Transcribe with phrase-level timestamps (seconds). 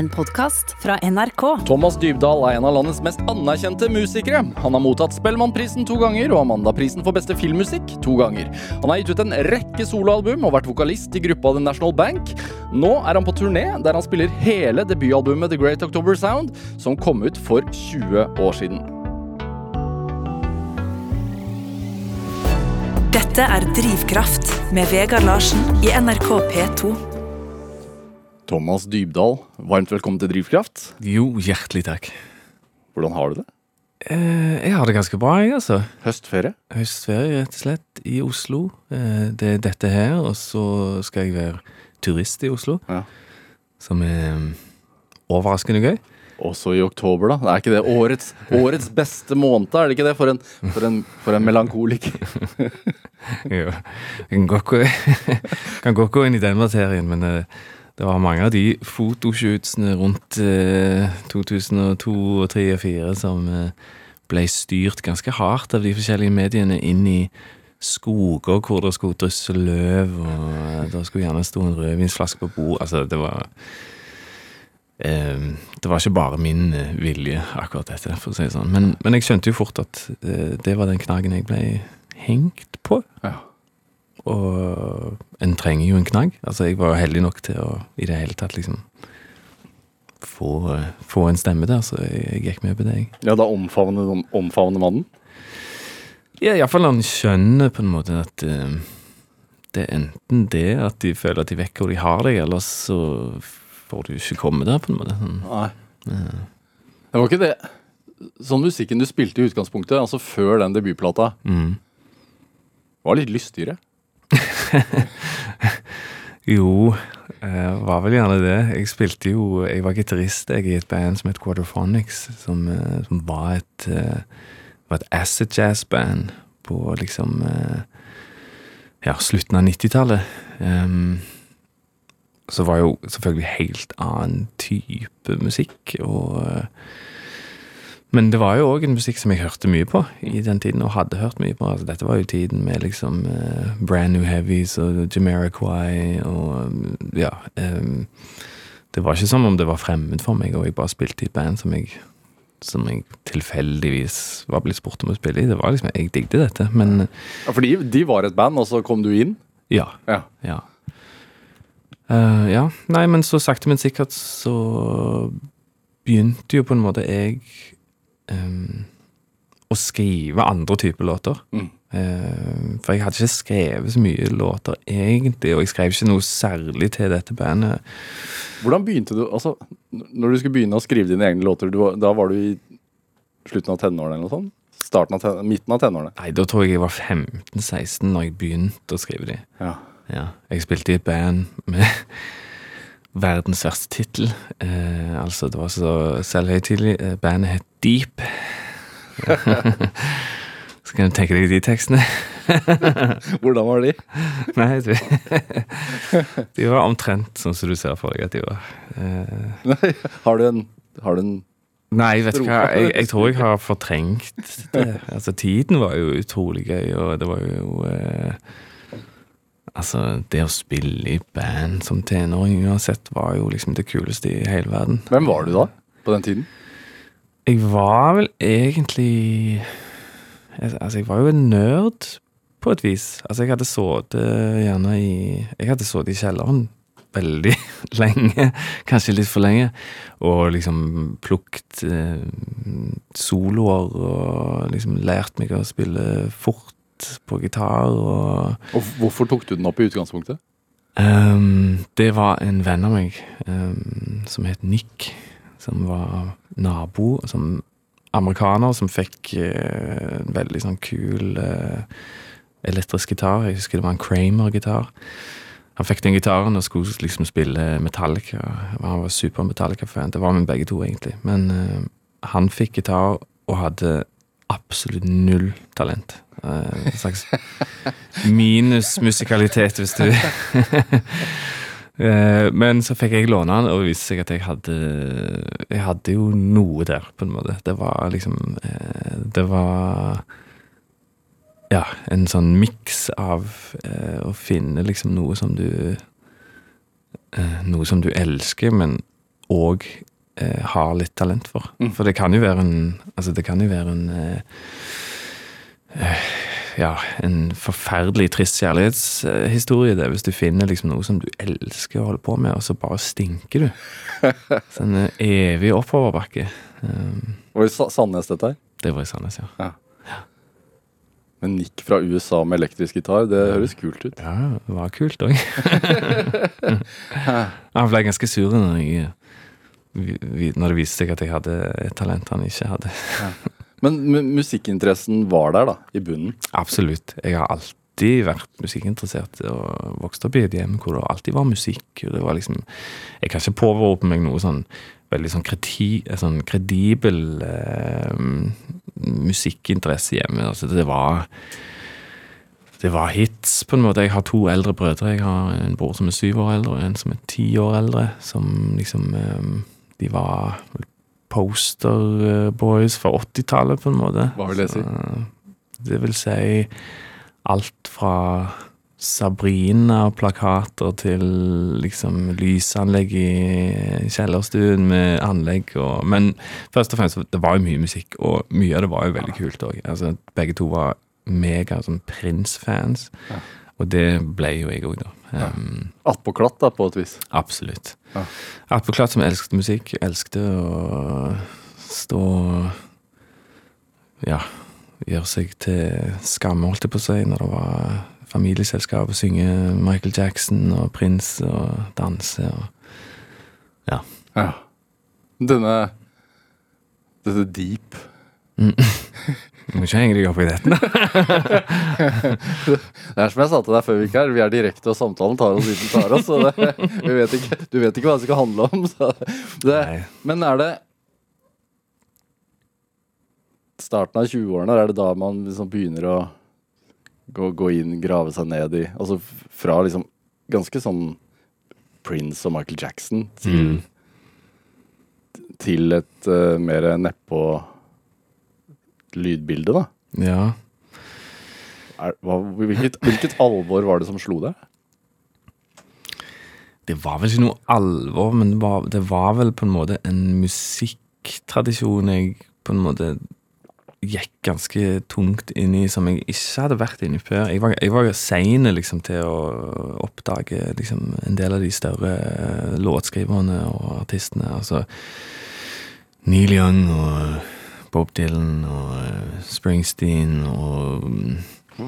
[0.00, 1.42] En podkast fra NRK.
[1.68, 4.38] Thomas Dybdahl er en av landets mest anerkjente musikere.
[4.62, 8.48] Han har mottatt Spellemannprisen to ganger og Amandaprisen for beste filmmusikk to ganger.
[8.80, 12.32] Han har gitt ut en rekke soloalbum og vært vokalist i gruppa The National Bank.
[12.72, 16.96] Nå er han på turné der han spiller hele debutalbumet The Great October Sound, som
[16.96, 18.80] kom ut for 20 år siden.
[23.12, 27.09] Dette er Drivkraft med Vegard Larsen i NRK P2.
[28.50, 30.88] Thomas Dybdahl, varmt velkommen til Drivkraft.
[31.06, 32.08] Jo, hjertelig takk.
[32.98, 33.44] Hvordan har du det?
[34.10, 35.76] Eh, jeg har det ganske bra, jeg, altså.
[36.02, 36.56] Høstferie?
[36.74, 38.64] Høstferie, rett og slett, i Oslo.
[38.90, 40.64] Eh, det er dette her, og så
[41.06, 42.80] skal jeg være turist i Oslo.
[42.90, 43.04] Ja.
[43.78, 44.52] Som er mm,
[45.30, 46.02] overraskende gøy.
[46.42, 47.38] Også i oktober, da.
[47.38, 49.70] Det Er ikke det årets, årets beste måned?
[49.78, 50.42] Er det ikke det for en,
[50.74, 52.18] for en, for en melankoliker?
[53.52, 53.68] Jo.
[53.68, 54.78] Jeg kan godt gå,
[55.84, 57.60] kan godt gå inn i den materien, men eh,
[58.00, 63.88] det var mange av de fotoshootsene rundt eh, 2002 og 2003 og 2004 som eh,
[64.30, 67.18] ble styrt ganske hardt av de forskjellige mediene inn i
[67.80, 72.48] skoger hvor det skulle drysse løv, og eh, det skulle gjerne stå en rødvinsflaske på
[72.56, 72.80] bord.
[72.80, 73.44] Altså, det var
[75.04, 75.44] eh,
[75.76, 78.72] Det var ikke bare min eh, vilje, akkurat dette, for å si det sånn.
[78.72, 81.62] Men, men jeg skjønte jo fort at eh, det var den knaggen jeg ble
[82.16, 83.02] hengt på.
[83.20, 83.36] Ja.
[84.28, 86.34] Og en trenger jo en knagg.
[86.44, 88.82] Altså, jeg var jo heldig nok til å i det hele tatt liksom
[90.20, 90.50] få,
[91.08, 93.08] få en stemme der, så jeg, jeg gikk med på det, jeg.
[93.24, 95.06] Ja, da omfavner, omfavner mannen?
[96.40, 98.76] Ja, iallfall han skjønner på en måte at uh,
[99.76, 102.62] det er enten det at de føler at de vet hvor de har deg, eller
[102.64, 102.96] så
[103.90, 105.16] får du ikke komme der, på en måte.
[105.20, 105.42] Sånn.
[105.44, 105.68] Nei.
[107.10, 107.54] Det var ikke det
[108.44, 111.78] Sånn musikken du spilte i utgangspunktet, altså før den debutplata, Mm.
[113.02, 113.78] var litt lystigere.
[116.50, 116.94] Jo,
[117.44, 118.58] uh, var vel gjerne det.
[118.78, 123.20] Jeg spilte jo Jeg var gitarist i et band som het Quadrophonics, som, uh, som
[123.28, 124.22] var et eh,
[124.90, 126.32] var et acid jazz-band
[126.66, 127.44] på liksom
[129.06, 130.20] Ja, slutten av 90-tallet.
[130.60, 131.20] Um,
[132.50, 136.42] så var jo selvfølgelig helt annen type musikk, og
[138.12, 140.82] Men det var jo òg en musikk som jeg hørte mye på i den tiden,
[140.82, 141.68] og hadde hørt mye på.
[141.70, 146.72] Altså, dette var jo tiden med liksom uh, Brand New Heavies og Jamiroquai og
[147.16, 148.06] ja Um,
[148.94, 151.26] Det var ikke som om det var fremmed for meg, og jeg bare spilte i
[151.30, 151.92] et band som jeg
[152.62, 155.46] som jeg tilfeldigvis var blitt spurt om å spille i.
[155.48, 157.06] Det var liksom, Jeg digget dette, men
[157.46, 159.36] Ja, For de, de var et band, og så kom du inn?
[159.70, 159.86] ja.
[160.08, 160.20] Ja.
[160.44, 160.58] Ja.
[162.10, 162.64] Uh, ja.
[162.90, 165.30] Nei, men så sakte, men sikkert så
[166.04, 167.38] begynte jo på en måte jeg
[168.34, 168.86] em,
[169.70, 171.42] å skrive andre typer låter.
[171.54, 171.68] Mm.
[171.90, 176.22] Uh, for jeg hadde ikke skrevet så mye låter egentlig, og jeg skrev ikke noe
[176.22, 177.82] særlig til dette bandet.
[178.62, 179.56] Hvordan begynte du Altså,
[179.90, 182.52] når du skulle begynne å skrive dine egne låter, du, da var du i
[183.50, 184.54] slutten av tenårene eller noe sånt?
[184.80, 186.14] Starten av ten, midten av tenårene?
[186.18, 189.38] Nei, da tror jeg jeg var 15-16 når jeg begynte å skrive de.
[189.60, 189.74] Ja.
[190.10, 191.86] Ja, jeg spilte i et band med
[193.14, 194.30] verdens verste tittel.
[194.62, 195.94] Eh, altså, det var så
[196.26, 196.96] selvhøytidelig.
[197.00, 198.22] Eh, bandet het Deep.
[200.84, 202.00] så kan du tenke deg de tekstene.
[203.42, 203.92] Hvordan var de?
[204.58, 204.94] Nei, du
[206.56, 208.64] De var omtrent sånn som du ser for deg at de var.
[208.96, 209.94] Eh,
[210.24, 210.64] Har du en,
[211.04, 211.36] har du en
[211.90, 214.84] nei, vet du hva, jeg, jeg tror jeg har fortrengt det.
[215.10, 218.36] Altså, tiden var jo utrolig gøy, og det var jo eh,
[219.78, 224.48] Altså, det å spille i band som tenåring uansett var jo liksom det kuleste i
[224.48, 225.02] hele verden.
[225.10, 225.68] Hvem var du da?
[226.04, 226.48] På den tiden?
[227.48, 229.62] Jeg var vel egentlig
[230.60, 232.06] Altså, jeg var jo en nerd
[232.60, 233.22] på et vis.
[233.24, 235.14] Altså, jeg hadde sittet gjerne i
[235.58, 236.66] Jeg hadde sittet i kjelleren
[237.14, 237.54] veldig
[238.00, 238.50] lenge,
[238.86, 239.70] kanskje litt for lenge,
[240.22, 240.82] og liksom
[241.24, 242.20] plukket eh,
[243.18, 246.74] soloer og liksom lært meg å spille fort
[247.26, 250.38] på gitar og Og hvorfor tok du den opp i utgangspunktet?
[250.98, 253.16] Um, det var en venn av meg
[253.46, 255.12] um, som het Nick,
[255.62, 257.62] som var nabo, som
[258.12, 261.86] amerikaner, som fikk uh, en veldig sånn kul uh,
[262.66, 263.46] elektrisk gitar.
[263.46, 264.90] Jeg husker det var en Kramer-gitar.
[265.80, 268.42] Han fikk den gitaren og skulle liksom spille Metallica.
[268.82, 270.10] Han var super Metallica-fan.
[270.12, 271.14] Det var vi begge to, egentlig.
[271.22, 271.80] Men uh,
[272.34, 274.02] han fikk gitar og hadde
[274.50, 276.18] absolutt null talent.
[276.44, 277.26] Eh, en slags
[278.30, 280.06] minus musikalitet, hvis du
[282.00, 284.76] Eh, Men så fikk jeg låne den, og det viste seg at jeg hadde
[285.68, 287.58] Jeg hadde jo noe der, på en måte.
[287.66, 290.22] Det var liksom eh, Det var
[291.68, 293.52] Ja, en sånn miks av
[294.24, 295.68] å finne liksom noe som du
[297.68, 298.96] Noe som du elsker, men
[299.52, 299.84] òg
[300.72, 301.68] har litt talent for.
[301.84, 301.92] Mm.
[301.92, 302.74] For det kan jo være en
[303.12, 304.08] Altså, det kan jo være en
[306.80, 306.92] ja,
[307.24, 312.08] en forferdelig trist kjærlighetshistorie, det, er hvis du finner liksom noe som du elsker å
[312.12, 313.84] holde på med, og så bare stinker du.
[314.76, 315.22] Sånn eh,
[315.56, 316.46] evig oppoverbakke.
[316.84, 318.58] Um, Var det Sa- Sandnes dette her?
[318.80, 319.72] det var i Sandnes, ja.
[321.40, 324.18] Men nikk fra USA med elektrisk gitar, det høres kult ut.
[324.20, 325.32] Ja, det var kult òg.
[327.76, 329.06] Han ble ganske sur når, jeg,
[330.56, 332.92] når det viste seg at jeg hadde et talent han ikke hadde.
[333.84, 334.00] Men
[334.36, 336.34] musikkinteressen var der, da, i bunnen.
[336.56, 337.14] Absolutt.
[337.24, 341.48] Jeg har alltid vært musikkinteressert og vokst opp i et hjem hvor det alltid var
[341.48, 342.04] musikk.
[342.06, 342.62] og det var liksom,
[343.22, 344.64] Jeg kan ikke påberope meg noe sånn
[345.10, 345.88] veldig sånn, kredi,
[346.20, 348.12] sånn kredibel eh,
[349.00, 350.46] musikkinteresse hjemme.
[350.52, 351.26] Altså, det var
[352.80, 354.06] det var hits, på en måte.
[354.06, 355.12] Jeg har to eldre brødre.
[355.12, 357.76] Jeg har en bror som er syv år eldre, og en som er ti år
[357.82, 358.06] eldre.
[358.24, 359.50] Som liksom eh,
[360.00, 360.62] De var
[361.30, 364.30] posterboys fra 80-tallet, på en måte.
[364.36, 364.82] Hva vil det si?
[364.82, 366.40] Så, det vil si
[367.48, 368.16] alt fra
[369.00, 371.22] Sabrina-plakater til
[371.80, 373.30] liksom lysanlegg i
[374.12, 376.34] kjellerstuen med anlegg og Men
[376.74, 379.36] først og fremst, det var jo mye musikk, og mye av det var jo veldig
[379.38, 379.80] kult òg.
[379.88, 380.98] Altså, begge to var
[381.30, 383.40] mega sånn Prince-fans, Ja.
[383.80, 385.10] Og det ble jo jeg òg, da.
[385.30, 387.16] Um, Attpåklatt, da, på et vis.
[387.30, 387.94] Absolutt.
[388.14, 388.24] Ja.
[388.76, 391.34] Attpåklatt som elsket musikk, elsket å
[391.90, 392.22] stå
[394.28, 394.42] Ja,
[395.08, 397.94] gjøre seg til skamme, holdt jeg på å si, når det var
[398.30, 402.68] familieselskap og synge Michael Jackson og Prince og danse og
[403.90, 404.02] Ja.
[405.40, 405.90] Denne
[407.26, 407.96] Dette deep
[408.60, 408.68] Du
[409.76, 410.70] må ikke henge deg opp i dette.
[412.70, 414.96] Det er som jeg sa til deg før vi gikk her, vi er direkte, og
[414.98, 416.26] samtalen tar oss dit den tar oss.
[416.28, 416.52] Så det,
[417.06, 418.86] vi vet ikke, du vet ikke hva det skal handle om.
[418.90, 419.10] Så
[419.68, 419.80] det,
[420.26, 420.70] men er det
[423.80, 426.18] starten av 20-årene, er det da man liksom begynner å
[427.32, 430.04] gå, gå inn, grave seg ned i Altså fra liksom
[430.50, 431.14] ganske sånn
[432.06, 433.80] Prince og Michael Jackson til, Mm.
[435.60, 437.40] til et uh, mer nedpå
[439.18, 439.86] lydbilde, da.
[440.20, 440.42] Ja.
[442.00, 444.54] Er, hva, hvilket, hvilket alvor var det som slo deg?
[446.88, 450.00] Det var vel ikke noe alvor, men det var, det var vel på en måte
[450.08, 452.32] en musikktradisjon jeg
[452.66, 453.12] på en måte
[454.00, 457.50] gikk ganske tungt inn i, som jeg ikke hadde vært inni før.
[457.52, 462.14] Jeg var, jeg var sein liksom, til å oppdage liksom, en del av de større
[462.16, 464.48] eh, låtskriverne og artistene.
[464.56, 464.86] Altså
[466.32, 467.59] Neil Young og
[467.92, 471.38] Bob Dylan og eh, Springsteen og mm,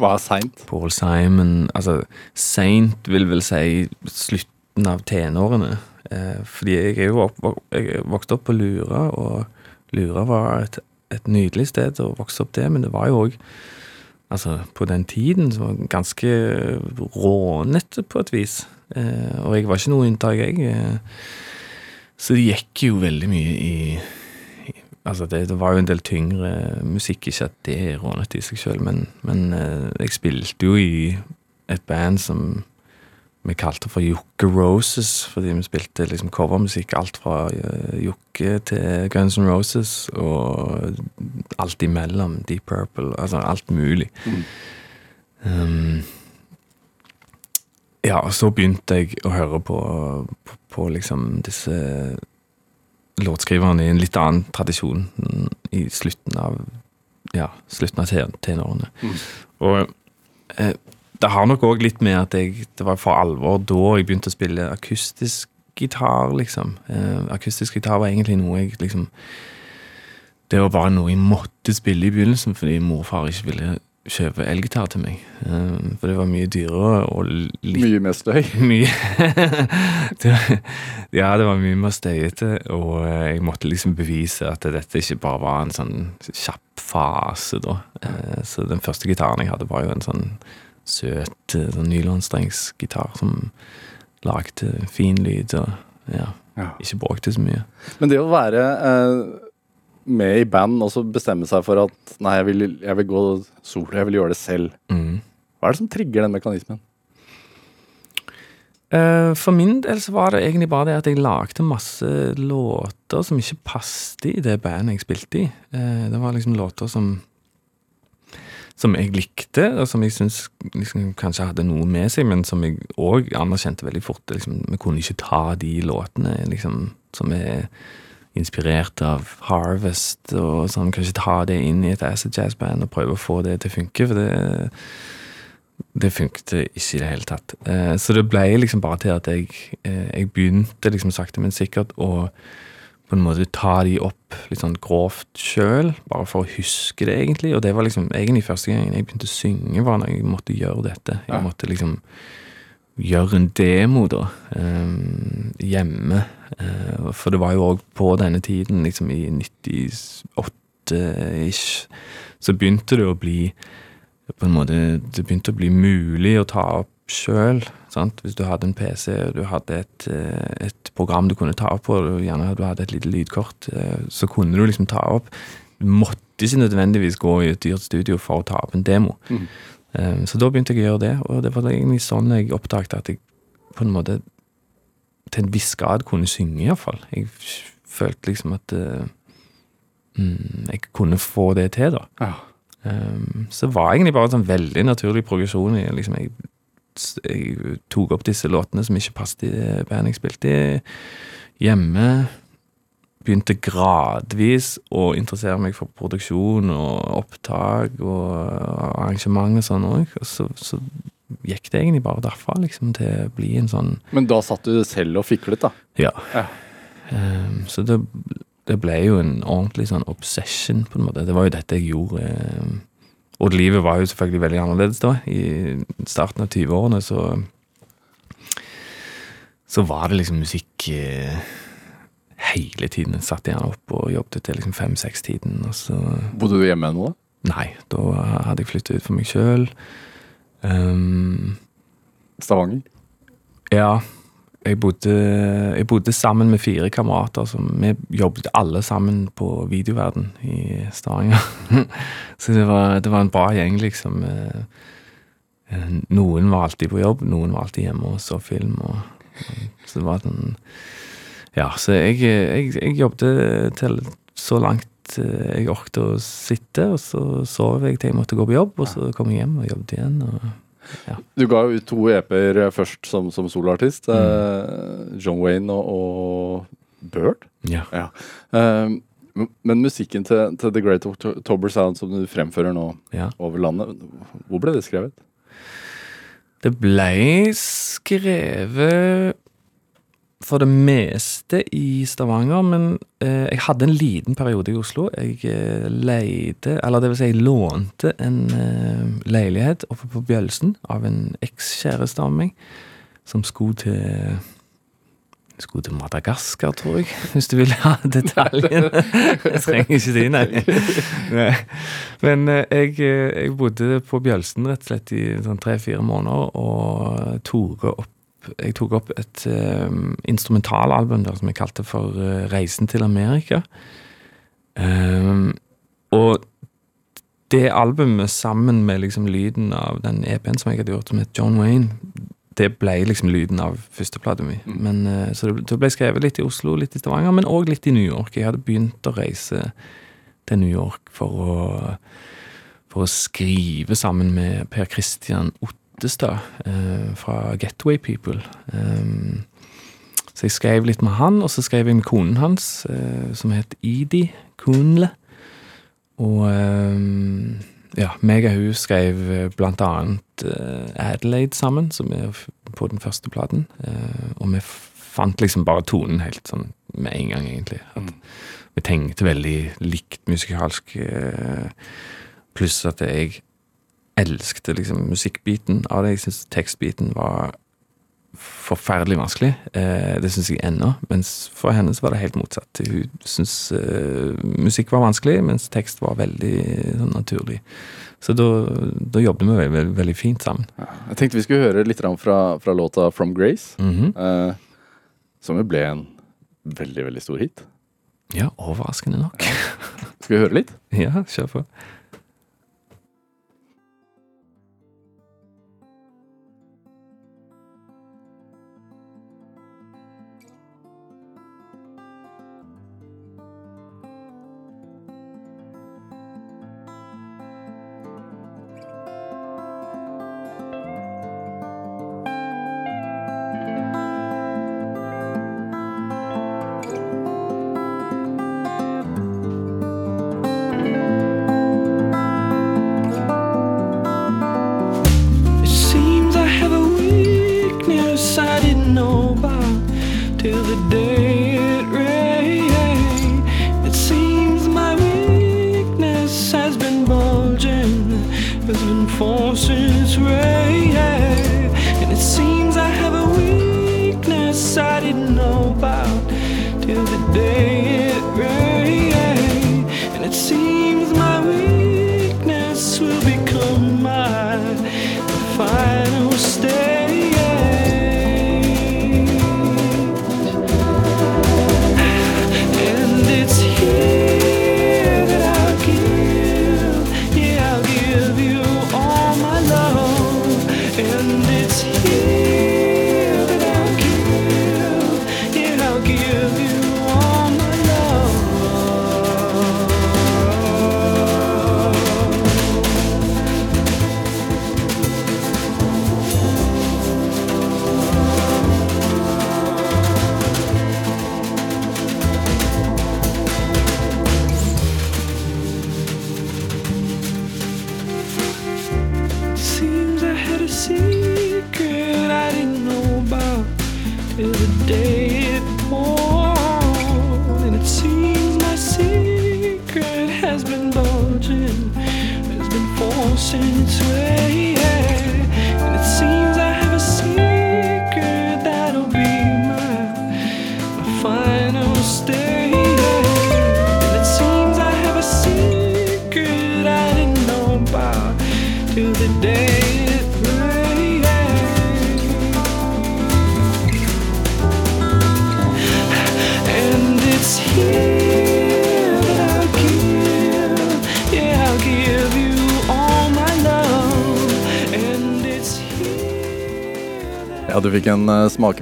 [0.00, 0.62] Hva er seint?
[0.70, 2.00] Paul Simon Altså,
[2.34, 5.74] seint vil vel si slutten av tenårene.
[6.10, 7.38] Eh, fordi jeg er jo opp,
[7.74, 9.44] jeg er vokst opp på Lura, og
[9.92, 10.78] Lura var et,
[11.12, 13.38] et nydelig sted å vokse opp det, men det var jo òg
[14.32, 16.28] Altså, på den tiden så var ganske
[17.12, 18.54] rånete på et vis.
[18.96, 20.56] Eh, og jeg var ikke noe unntak, jeg.
[20.72, 20.96] Eh,
[22.16, 23.98] så det gikk jo veldig mye i-
[25.04, 26.52] Altså, det, det var jo en del tyngre
[26.86, 27.26] musikk.
[27.26, 31.16] Ikke at det er rånete i seg sjøl, men, men eh, jeg spilte jo i
[31.72, 32.62] et band som
[33.42, 36.94] vi kalte for Jokke Roses, fordi vi spilte liksom covermusikk.
[36.94, 40.94] Alt fra eh, Jokke til Guns N' Roses, og
[41.58, 42.44] alt imellom.
[42.48, 43.10] Deep Purple.
[43.18, 44.10] Altså alt mulig.
[44.26, 44.44] Mm.
[45.44, 46.02] Um,
[48.04, 49.78] ja, og så begynte jeg å høre på,
[50.44, 51.74] på, på liksom disse
[53.20, 55.06] låtskriverne i en litt annen tradisjon
[55.70, 56.60] i slutten av
[57.36, 58.88] ja, slutten av tenårene.
[59.02, 59.14] Mm.
[59.64, 59.78] Og
[60.60, 60.74] eh,
[61.22, 64.32] det har nok òg litt med at jeg, det var for alvor da jeg begynte
[64.32, 66.76] å spille akustisk gitar, liksom.
[66.92, 69.08] Eh, akustisk gitar var egentlig noe jeg liksom
[70.52, 73.68] Det var bare noe jeg måtte spille i begynnelsen fordi morfar ikke ville
[74.10, 75.20] kjøpe elgitar til meg.
[75.46, 78.40] Eh, for det var mye dyrere og litt Mye mer støy.
[78.70, 78.88] mye
[80.22, 80.34] det,
[81.12, 85.20] Ja, det var mye mer støyete, og eh, jeg måtte liksom bevise at dette ikke
[85.22, 85.94] bare var en sånn
[86.32, 87.78] kjapp fase, da.
[88.02, 90.26] Uh, Så den første gitaren jeg hadde, var jo en sånn
[90.88, 93.50] søt eh, sånn nylonstrengsgitar som
[94.26, 95.70] lagde fin lyd og
[96.10, 96.66] ja, Ja.
[96.82, 97.62] ikke bråkte så mye.
[98.02, 99.14] Men det å være eh,
[100.06, 103.22] med i band og så bestemme seg for at nei, jeg vil, jeg vil gå
[103.62, 104.72] solo, jeg vil gjøre det selv.
[104.92, 105.20] Mm.
[105.58, 106.80] Hva er det som trigger den mekanismen?
[108.92, 113.22] Eh, For min del så var det egentlig bare det at jeg lagde masse låter
[113.24, 115.44] som ikke passet i det bandet jeg spilte i.
[115.72, 117.20] Eh, Det var liksom låter som
[118.82, 122.64] som jeg likte, og som jeg syns liksom, kanskje hadde noe med seg, men som
[122.64, 124.24] jeg òg anerkjente veldig fort.
[124.32, 127.68] Liksom, vi kunne ikke ta de låtene liksom, som er
[128.38, 133.16] inspirert av Harvest, og sånn, Kanskje ta det inn i et acid jazz-band og prøve
[133.16, 134.30] å få det til å funke, for det
[135.98, 137.54] det funket ikke i det hele tatt.
[137.68, 139.48] Eh, så det ble liksom bare til at jeg,
[139.84, 142.28] eh, jeg begynte liksom sakte, men sikkert å
[143.12, 147.18] på en måte ta de opp litt sånn grovt sjøl, bare for å huske det,
[147.20, 147.50] egentlig.
[147.52, 150.56] Og det var liksom egentlig første gangen jeg begynte å synge, var når jeg måtte
[150.56, 151.18] gjøre dette.
[151.28, 151.98] Jeg måtte liksom
[153.00, 156.24] gjøre en demo, da, um, hjemme.
[156.60, 161.86] Uh, for det var jo òg på denne tiden, liksom i 98-ish,
[162.42, 163.52] så begynte det å bli
[164.38, 167.60] på en måte, Det begynte å bli mulig å ta opp sjøl.
[168.22, 171.66] Hvis du hadde en PC og du hadde et, eh, et program du kunne ta
[171.74, 173.68] opp på, og gjerne du hadde et lite lydkort,
[174.08, 175.26] så kunne du liksom ta opp.
[175.78, 179.16] Du måtte ikke nødvendigvis gå i et dyrt studio for å ta opp en demo.
[179.28, 179.46] Mhm.
[179.94, 182.94] Eh, Så da begynte jeg å gjøre det, og det var egentlig sånn jeg oppdaget
[182.94, 183.20] at jeg
[183.76, 184.20] på en måte
[185.32, 187.00] til en viss grad kunne synge, iallfall.
[187.12, 187.28] Jeg
[187.88, 189.04] følte liksom at uh,
[190.18, 192.04] mm, jeg kunne få det til, da.
[192.20, 192.32] Ja.
[192.84, 195.78] Um, så det var egentlig bare en sånn veldig naturlig progresjon.
[195.78, 196.32] i liksom, jeg,
[197.24, 200.80] jeg tok opp disse låtene som ikke passet i det bandet jeg spilte i,
[201.62, 202.08] hjemme.
[203.22, 208.32] Begynte gradvis å interessere meg for produksjon og opptak og
[208.98, 210.16] arrangement og sånn òg.
[210.20, 210.80] Og så, så
[211.46, 214.82] gikk det egentlig bare derfra, liksom, til å bli en sånn Men da satt du
[214.88, 215.72] selv og fiklet, da.
[216.00, 216.12] Ja.
[216.34, 216.46] Ja.
[217.12, 217.98] Um, så det,
[218.70, 221.26] det ble jo en ordentlig sånn obsession, på en måte.
[221.28, 222.28] Det var jo dette jeg gjorde.
[222.58, 222.80] Um,
[223.42, 225.16] og livet var jo selvfølgelig veldig annerledes da.
[225.26, 227.42] I starten av 20-årene så
[229.72, 231.38] Så var det liksom musikk eh,
[232.52, 233.16] hele tiden.
[233.18, 235.60] Jeg satt gjerne opp og jobbet til liksom fem-seks-tiden,
[236.38, 237.18] Bodde du hjemme ennå, da?
[237.52, 238.00] Nei, da
[238.46, 239.66] hadde jeg flyttet ut for meg sjøl.
[240.62, 241.56] Um,
[242.42, 242.82] Stavanger?
[243.72, 244.00] Ja.
[244.62, 245.14] Jeg bodde,
[245.74, 247.44] jeg bodde sammen med fire kamerater.
[247.50, 251.42] Som, vi jobbet alle sammen på Videoverden i Stavanger.
[252.38, 254.22] Så det var, det var en bra gjeng, liksom.
[254.22, 254.62] Eh,
[255.70, 258.78] eh, Noen var alltid på jobb, noen var alltid hjemme og så film.
[258.86, 258.96] Og,
[259.42, 260.54] og, så det var sånn
[261.56, 264.00] Ja, så jeg, jeg, jeg jobbet til
[264.38, 268.46] så langt eh, jeg orket å sitte, og så sov jeg til jeg måtte gå
[268.48, 270.18] på jobb, og så kom jeg hjem og jobbet igjen.
[270.26, 270.50] og...
[271.38, 274.08] Du ga ut to EP-er først som, som soloartist.
[274.10, 274.16] Mm.
[274.18, 277.46] Eh, John Wayne og, og Bird.
[277.70, 277.84] Ja.
[277.92, 278.96] Eh,
[279.36, 283.30] men musikken til, til The Great October Sound som du fremfører nå ja.
[283.40, 283.94] over landet,
[284.48, 285.14] hvor ble det skrevet?
[286.62, 289.38] Det ble skrevet
[290.42, 292.86] for det meste i Stavanger, men
[293.24, 295.08] eh, jeg hadde en liten periode i Oslo.
[295.16, 300.76] Jeg eh, leide, eller det vil si jeg lånte en eh, leilighet oppe på Bjølsen
[300.90, 302.56] av en ekskjæreste av meg,
[303.28, 304.40] som skulle til
[305.62, 308.88] skulle til Madagaskar, tror jeg, hvis du vil ha detaljen.
[309.52, 310.46] jeg trenger ikke de, nei.
[311.32, 311.52] nei.
[312.22, 316.56] Men eh, jeg, eh, jeg bodde på Bjølsen rett og slett i sånn tre-fire måneder,
[316.58, 318.10] og Tore opp
[318.58, 323.62] jeg tok opp et um, instrumentalalbum der som jeg kalte for uh, Reisen til Amerika.
[324.76, 325.52] Um,
[326.10, 326.42] og
[327.52, 331.38] det albumet sammen med liksom lyden av den EP-en som jeg hadde gjort, som het
[331.38, 331.92] John Wayne,
[332.56, 334.58] det ble liksom lyden av førsteplata mi.
[334.66, 335.06] Mm.
[335.06, 337.86] Uh, så det, det ble skrevet litt i Oslo, litt i Stavanger, men òg litt
[337.86, 338.36] i New York.
[338.36, 339.70] Jeg hadde begynt å reise
[340.48, 341.58] til New York for å,
[342.92, 345.52] for å skrive sammen med Per Christian
[346.02, 348.42] Ottestad eh, fra Getaway People.
[348.72, 349.44] Um,
[350.34, 353.52] så jeg skrev litt med han, og så skrev jeg med konen hans, eh, som
[353.54, 354.24] het Idi
[354.58, 355.12] Kunle.
[356.18, 356.48] Og
[357.98, 362.32] ja, meg og hun skrev eh, blant annet eh, Adelaide sammen, som er
[362.76, 363.66] på den første platen.
[363.84, 367.82] Eh, og vi fant liksom bare tonen helt sånn med en gang, egentlig.
[367.94, 368.10] At
[368.74, 370.96] vi tenkte veldig likt musikalsk.
[370.96, 371.68] Eh,
[372.56, 373.42] pluss at jeg
[374.20, 376.10] elsket liksom musikkbiten av det.
[376.16, 377.54] Jeg syns tekstbiten var
[378.36, 379.50] forferdelig vanskelig.
[379.76, 380.94] Eh, det syns jeg ennå.
[381.10, 382.80] Mens for henne så var det helt motsatt.
[382.88, 386.54] Hun syntes eh, musikk var vanskelig, mens tekst var veldig
[387.00, 387.58] sånn, naturlig.
[388.22, 388.46] Så da,
[389.12, 390.68] da jobbet vi veldig, veldig, veldig fint sammen.
[391.10, 394.12] Jeg tenkte vi skulle høre litt fra, fra låta From Grace, Mhm.
[394.16, 394.54] eh,
[395.42, 396.06] som jo ble en
[396.64, 397.64] veldig, veldig stor hit.
[398.32, 399.42] Ja, overraskende nok.
[400.22, 400.70] Skal vi høre litt?
[401.02, 401.64] Ja, kjør på.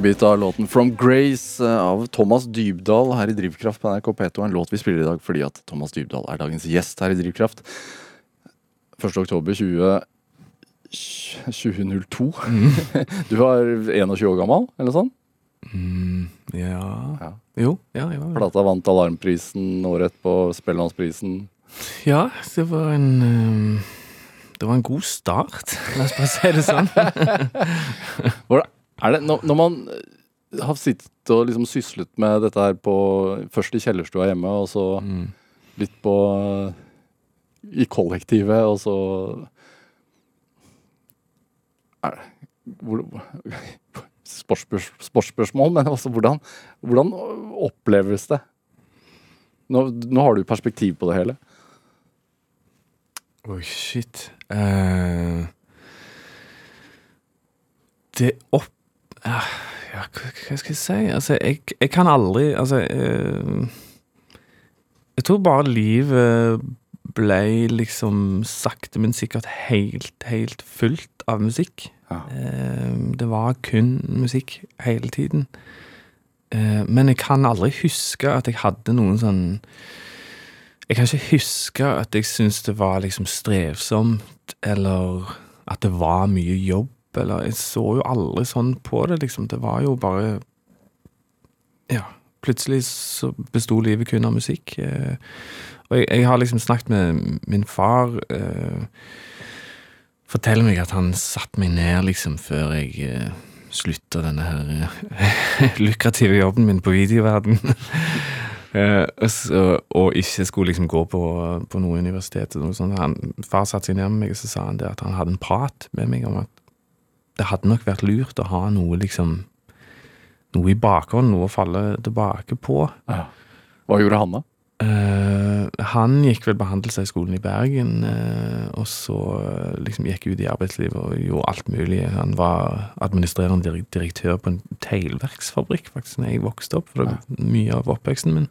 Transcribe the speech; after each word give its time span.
Smakebit 0.00 0.22
av 0.22 0.38
låten 0.38 0.66
From 0.66 0.96
Grace 0.96 1.64
eh, 1.64 1.80
av 1.80 2.06
Thomas 2.06 2.44
Dybdahl 2.44 3.12
her 3.12 3.28
i 3.28 3.34
Drivkraft 3.36 3.82
på 3.82 3.90
NRK 3.90 4.06
P2. 4.16 4.44
En 4.44 4.50
låt 4.50 4.72
vi 4.72 4.78
spiller 4.78 5.02
i 5.02 5.04
dag 5.04 5.20
fordi 5.20 5.42
at 5.44 5.60
Thomas 5.68 5.92
Dybdahl 5.92 6.24
er 6.32 6.38
dagens 6.40 6.64
gjest 6.64 7.00
her 7.04 7.12
i 7.12 7.18
Drivkraft. 7.18 7.60
1. 8.96 9.18
oktober 9.20 9.52
20, 9.52 10.00
2002. 11.44 12.30
Du 13.28 13.36
var 13.36 13.60
21 13.92 14.24
år 14.24 14.40
gammel, 14.40 14.70
eller 14.80 14.96
sånn? 14.96 15.12
Mm, 15.68 16.30
ja. 16.56 16.88
Ja. 17.20 17.30
Jo, 17.60 17.76
ja, 17.92 18.08
jeg 18.08 18.32
Plata 18.40 18.64
vant 18.64 18.88
Alarmprisen 18.88 19.84
året 19.84 20.14
etterpå, 20.14 20.54
Spellemannsprisen. 20.56 21.42
Ja, 22.08 22.30
det 22.54 22.68
var 22.72 22.94
en 22.96 23.10
um 23.20 23.80
Det 24.60 24.68
var 24.68 24.76
en 24.76 24.82
god 24.84 25.04
start, 25.04 25.76
la 25.96 26.04
oss 26.04 26.16
bare 26.16 26.28
si 26.28 26.56
det 26.56 26.64
sånn. 26.64 26.88
Hvor 28.48 28.64
er 29.02 29.16
det, 29.16 29.22
når, 29.26 29.44
når 29.46 29.58
man 29.58 29.76
eh, 29.94 30.62
har 30.66 30.78
sittet 30.78 31.32
og 31.32 31.46
liksom 31.48 31.66
syslet 31.68 32.10
med 32.20 32.42
dette 32.46 32.60
her 32.60 32.74
på 32.74 32.94
Først 33.54 33.76
i 33.76 33.82
kjellerstua 33.82 34.30
hjemme, 34.30 34.48
og 34.62 34.68
så 34.68 34.86
Mm. 35.04 35.28
litt 35.78 35.96
på 36.02 36.14
I 37.70 37.84
kollektivet, 37.84 38.64
og 38.64 38.78
så 38.80 38.94
er 42.02 42.16
det, 42.16 42.24
hvor, 42.80 43.02
sportsspørs, 44.24 44.90
sportsspørsmål, 45.04 45.72
men 45.74 45.90
altså 45.90 46.10
hvordan, 46.12 46.40
hvordan 46.80 47.12
oppleves 47.68 48.26
det? 48.30 48.40
Nå, 49.70 49.84
nå 49.90 50.24
har 50.24 50.34
du 50.34 50.44
perspektiv 50.44 50.96
på 50.98 51.10
det 51.10 51.18
hele. 51.18 51.36
Oi, 53.48 53.62
shit. 53.62 54.32
Uh, 54.50 55.46
det 58.18 58.34
opp... 58.52 58.72
ah, 59.24 59.46
Ja, 59.90 60.04
hva, 60.14 60.30
hva 60.46 60.56
skal 60.60 60.70
jeg 60.74 60.80
si? 60.80 60.98
Altså, 61.10 61.38
jeg, 61.40 61.62
jeg 61.80 61.90
kan 61.90 62.06
aldri 62.06 62.52
Altså 62.54 62.76
jeg, 62.84 63.68
Jeg 65.16 65.24
tror 65.24 65.38
bare 65.44 65.66
livet 65.66 66.60
ble 67.14 67.66
liksom 67.72 68.44
sakte, 68.46 69.00
men 69.02 69.12
sikkert 69.12 69.48
helt, 69.68 70.14
helt 70.30 70.62
fullt 70.62 71.24
av 71.28 71.40
musikk. 71.42 71.88
Ja. 72.10 72.20
Eh, 72.30 72.92
det 73.18 73.26
var 73.30 73.56
kun 73.66 73.96
musikk 74.08 74.60
hele 74.84 75.10
tiden. 75.10 75.46
Eh, 76.54 76.82
men 76.88 77.08
jeg 77.08 77.20
kan 77.22 77.46
aldri 77.46 77.70
huske 77.82 78.30
at 78.30 78.48
jeg 78.50 78.58
hadde 78.62 78.94
noen 78.96 79.18
sånn 79.20 79.42
Jeg 80.90 80.96
kan 80.98 81.06
ikke 81.06 81.36
huske 81.36 81.86
at 81.86 82.16
jeg 82.18 82.26
syntes 82.26 82.64
det 82.66 82.72
var 82.80 82.98
liksom 83.04 83.26
strevsomt, 83.30 84.56
eller 84.66 85.28
at 85.70 85.78
det 85.84 85.92
var 85.94 86.26
mye 86.26 86.56
jobb, 86.58 86.88
eller 87.16 87.42
Jeg 87.48 87.54
så 87.58 87.82
jo 87.98 88.02
aldri 88.06 88.44
sånn 88.46 88.74
på 88.86 89.06
det, 89.10 89.20
liksom. 89.22 89.48
Det 89.48 89.58
var 89.62 89.82
jo 89.82 89.96
bare 89.96 90.40
Ja. 91.90 92.04
Plutselig 92.42 92.84
så 92.86 93.34
besto 93.52 93.80
livet 93.84 94.08
kun 94.08 94.24
av 94.24 94.32
musikk. 94.32 94.78
Eh, 94.78 95.16
og 95.90 95.98
jeg, 95.98 96.06
jeg 96.08 96.24
har 96.26 96.38
liksom 96.38 96.58
snakket 96.58 96.88
med 96.88 97.40
min 97.46 97.64
far. 97.68 98.14
Eh, 98.30 98.86
forteller 100.30 100.64
meg 100.64 100.78
at 100.80 100.94
han 100.96 101.12
satte 101.12 101.60
meg 101.60 101.74
ned 101.74 102.04
liksom 102.08 102.38
før 102.40 102.72
jeg 102.78 102.94
eh, 103.10 103.30
slutta 103.70 104.22
denne 104.24 104.46
her 104.46 104.88
eh, 105.18 105.76
lukrative 105.84 106.38
jobben 106.40 106.66
min 106.70 106.80
på 106.84 106.94
videoverden. 106.96 107.58
Eh, 108.70 109.02
så- 109.26 109.80
og 109.98 110.12
ikke 110.14 110.44
skulle 110.46 110.66
liksom 110.70 110.86
gå 110.86 111.00
på, 111.10 111.20
på 111.66 111.78
noe 111.82 111.98
universitet. 111.98 112.54
Noe 112.54 112.70
sånt. 112.72 112.94
Han, 113.02 113.16
far 113.42 113.64
satte 113.66 113.86
seg 113.90 113.96
ned 113.98 114.06
med 114.12 114.20
meg 114.20 114.30
og 114.30 114.38
så 114.38 114.46
sa 114.46 114.66
han 114.68 114.76
det 114.78 114.86
at 114.86 115.00
han 115.02 115.16
hadde 115.18 115.32
en 115.34 115.40
prat 115.42 115.88
med 115.98 116.06
meg 116.12 116.22
om 116.28 116.36
at 116.44 116.59
det 117.38 117.48
hadde 117.50 117.70
nok 117.70 117.86
vært 117.86 118.04
lurt 118.06 118.40
å 118.42 118.48
ha 118.50 118.66
noe 118.74 119.00
liksom 119.00 119.44
Noe 120.50 120.72
i 120.72 120.74
bakhånd, 120.74 121.30
noe 121.30 121.46
å 121.46 121.50
falle 121.52 121.80
tilbake 122.02 122.56
på. 122.58 122.80
Hva 123.06 123.98
gjorde 124.02 124.18
han 124.18 124.32
da? 124.34 124.40
Uh, 124.80 125.68
han 125.92 126.22
gikk 126.24 126.46
vel 126.48 126.56
på 126.56 126.64
Handelshøyskolen 126.70 127.36
i 127.36 127.40
Bergen, 127.44 128.06
uh, 128.06 128.70
og 128.80 128.86
så 128.88 129.16
uh, 129.36 129.74
liksom 129.84 130.06
gikk 130.08 130.30
ut 130.30 130.40
i 130.40 130.48
arbeidslivet 130.48 130.96
og 130.96 131.18
gjorde 131.20 131.52
alt 131.52 131.68
mulig. 131.68 131.98
Han 132.14 132.32
var 132.38 132.94
administrerende 133.04 133.74
direktør 133.92 134.38
på 134.40 134.54
en 134.54 134.60
teglverksfabrikk 134.80 135.90
faktisk 135.92 136.22
når 136.22 136.32
jeg 136.32 136.44
vokste 136.46 136.80
opp. 136.80 136.88
for 136.88 137.04
det 137.04 137.12
var 137.12 137.44
mye 137.52 137.76
av 137.76 137.92
oppveksten 137.92 138.34
min. 138.38 138.48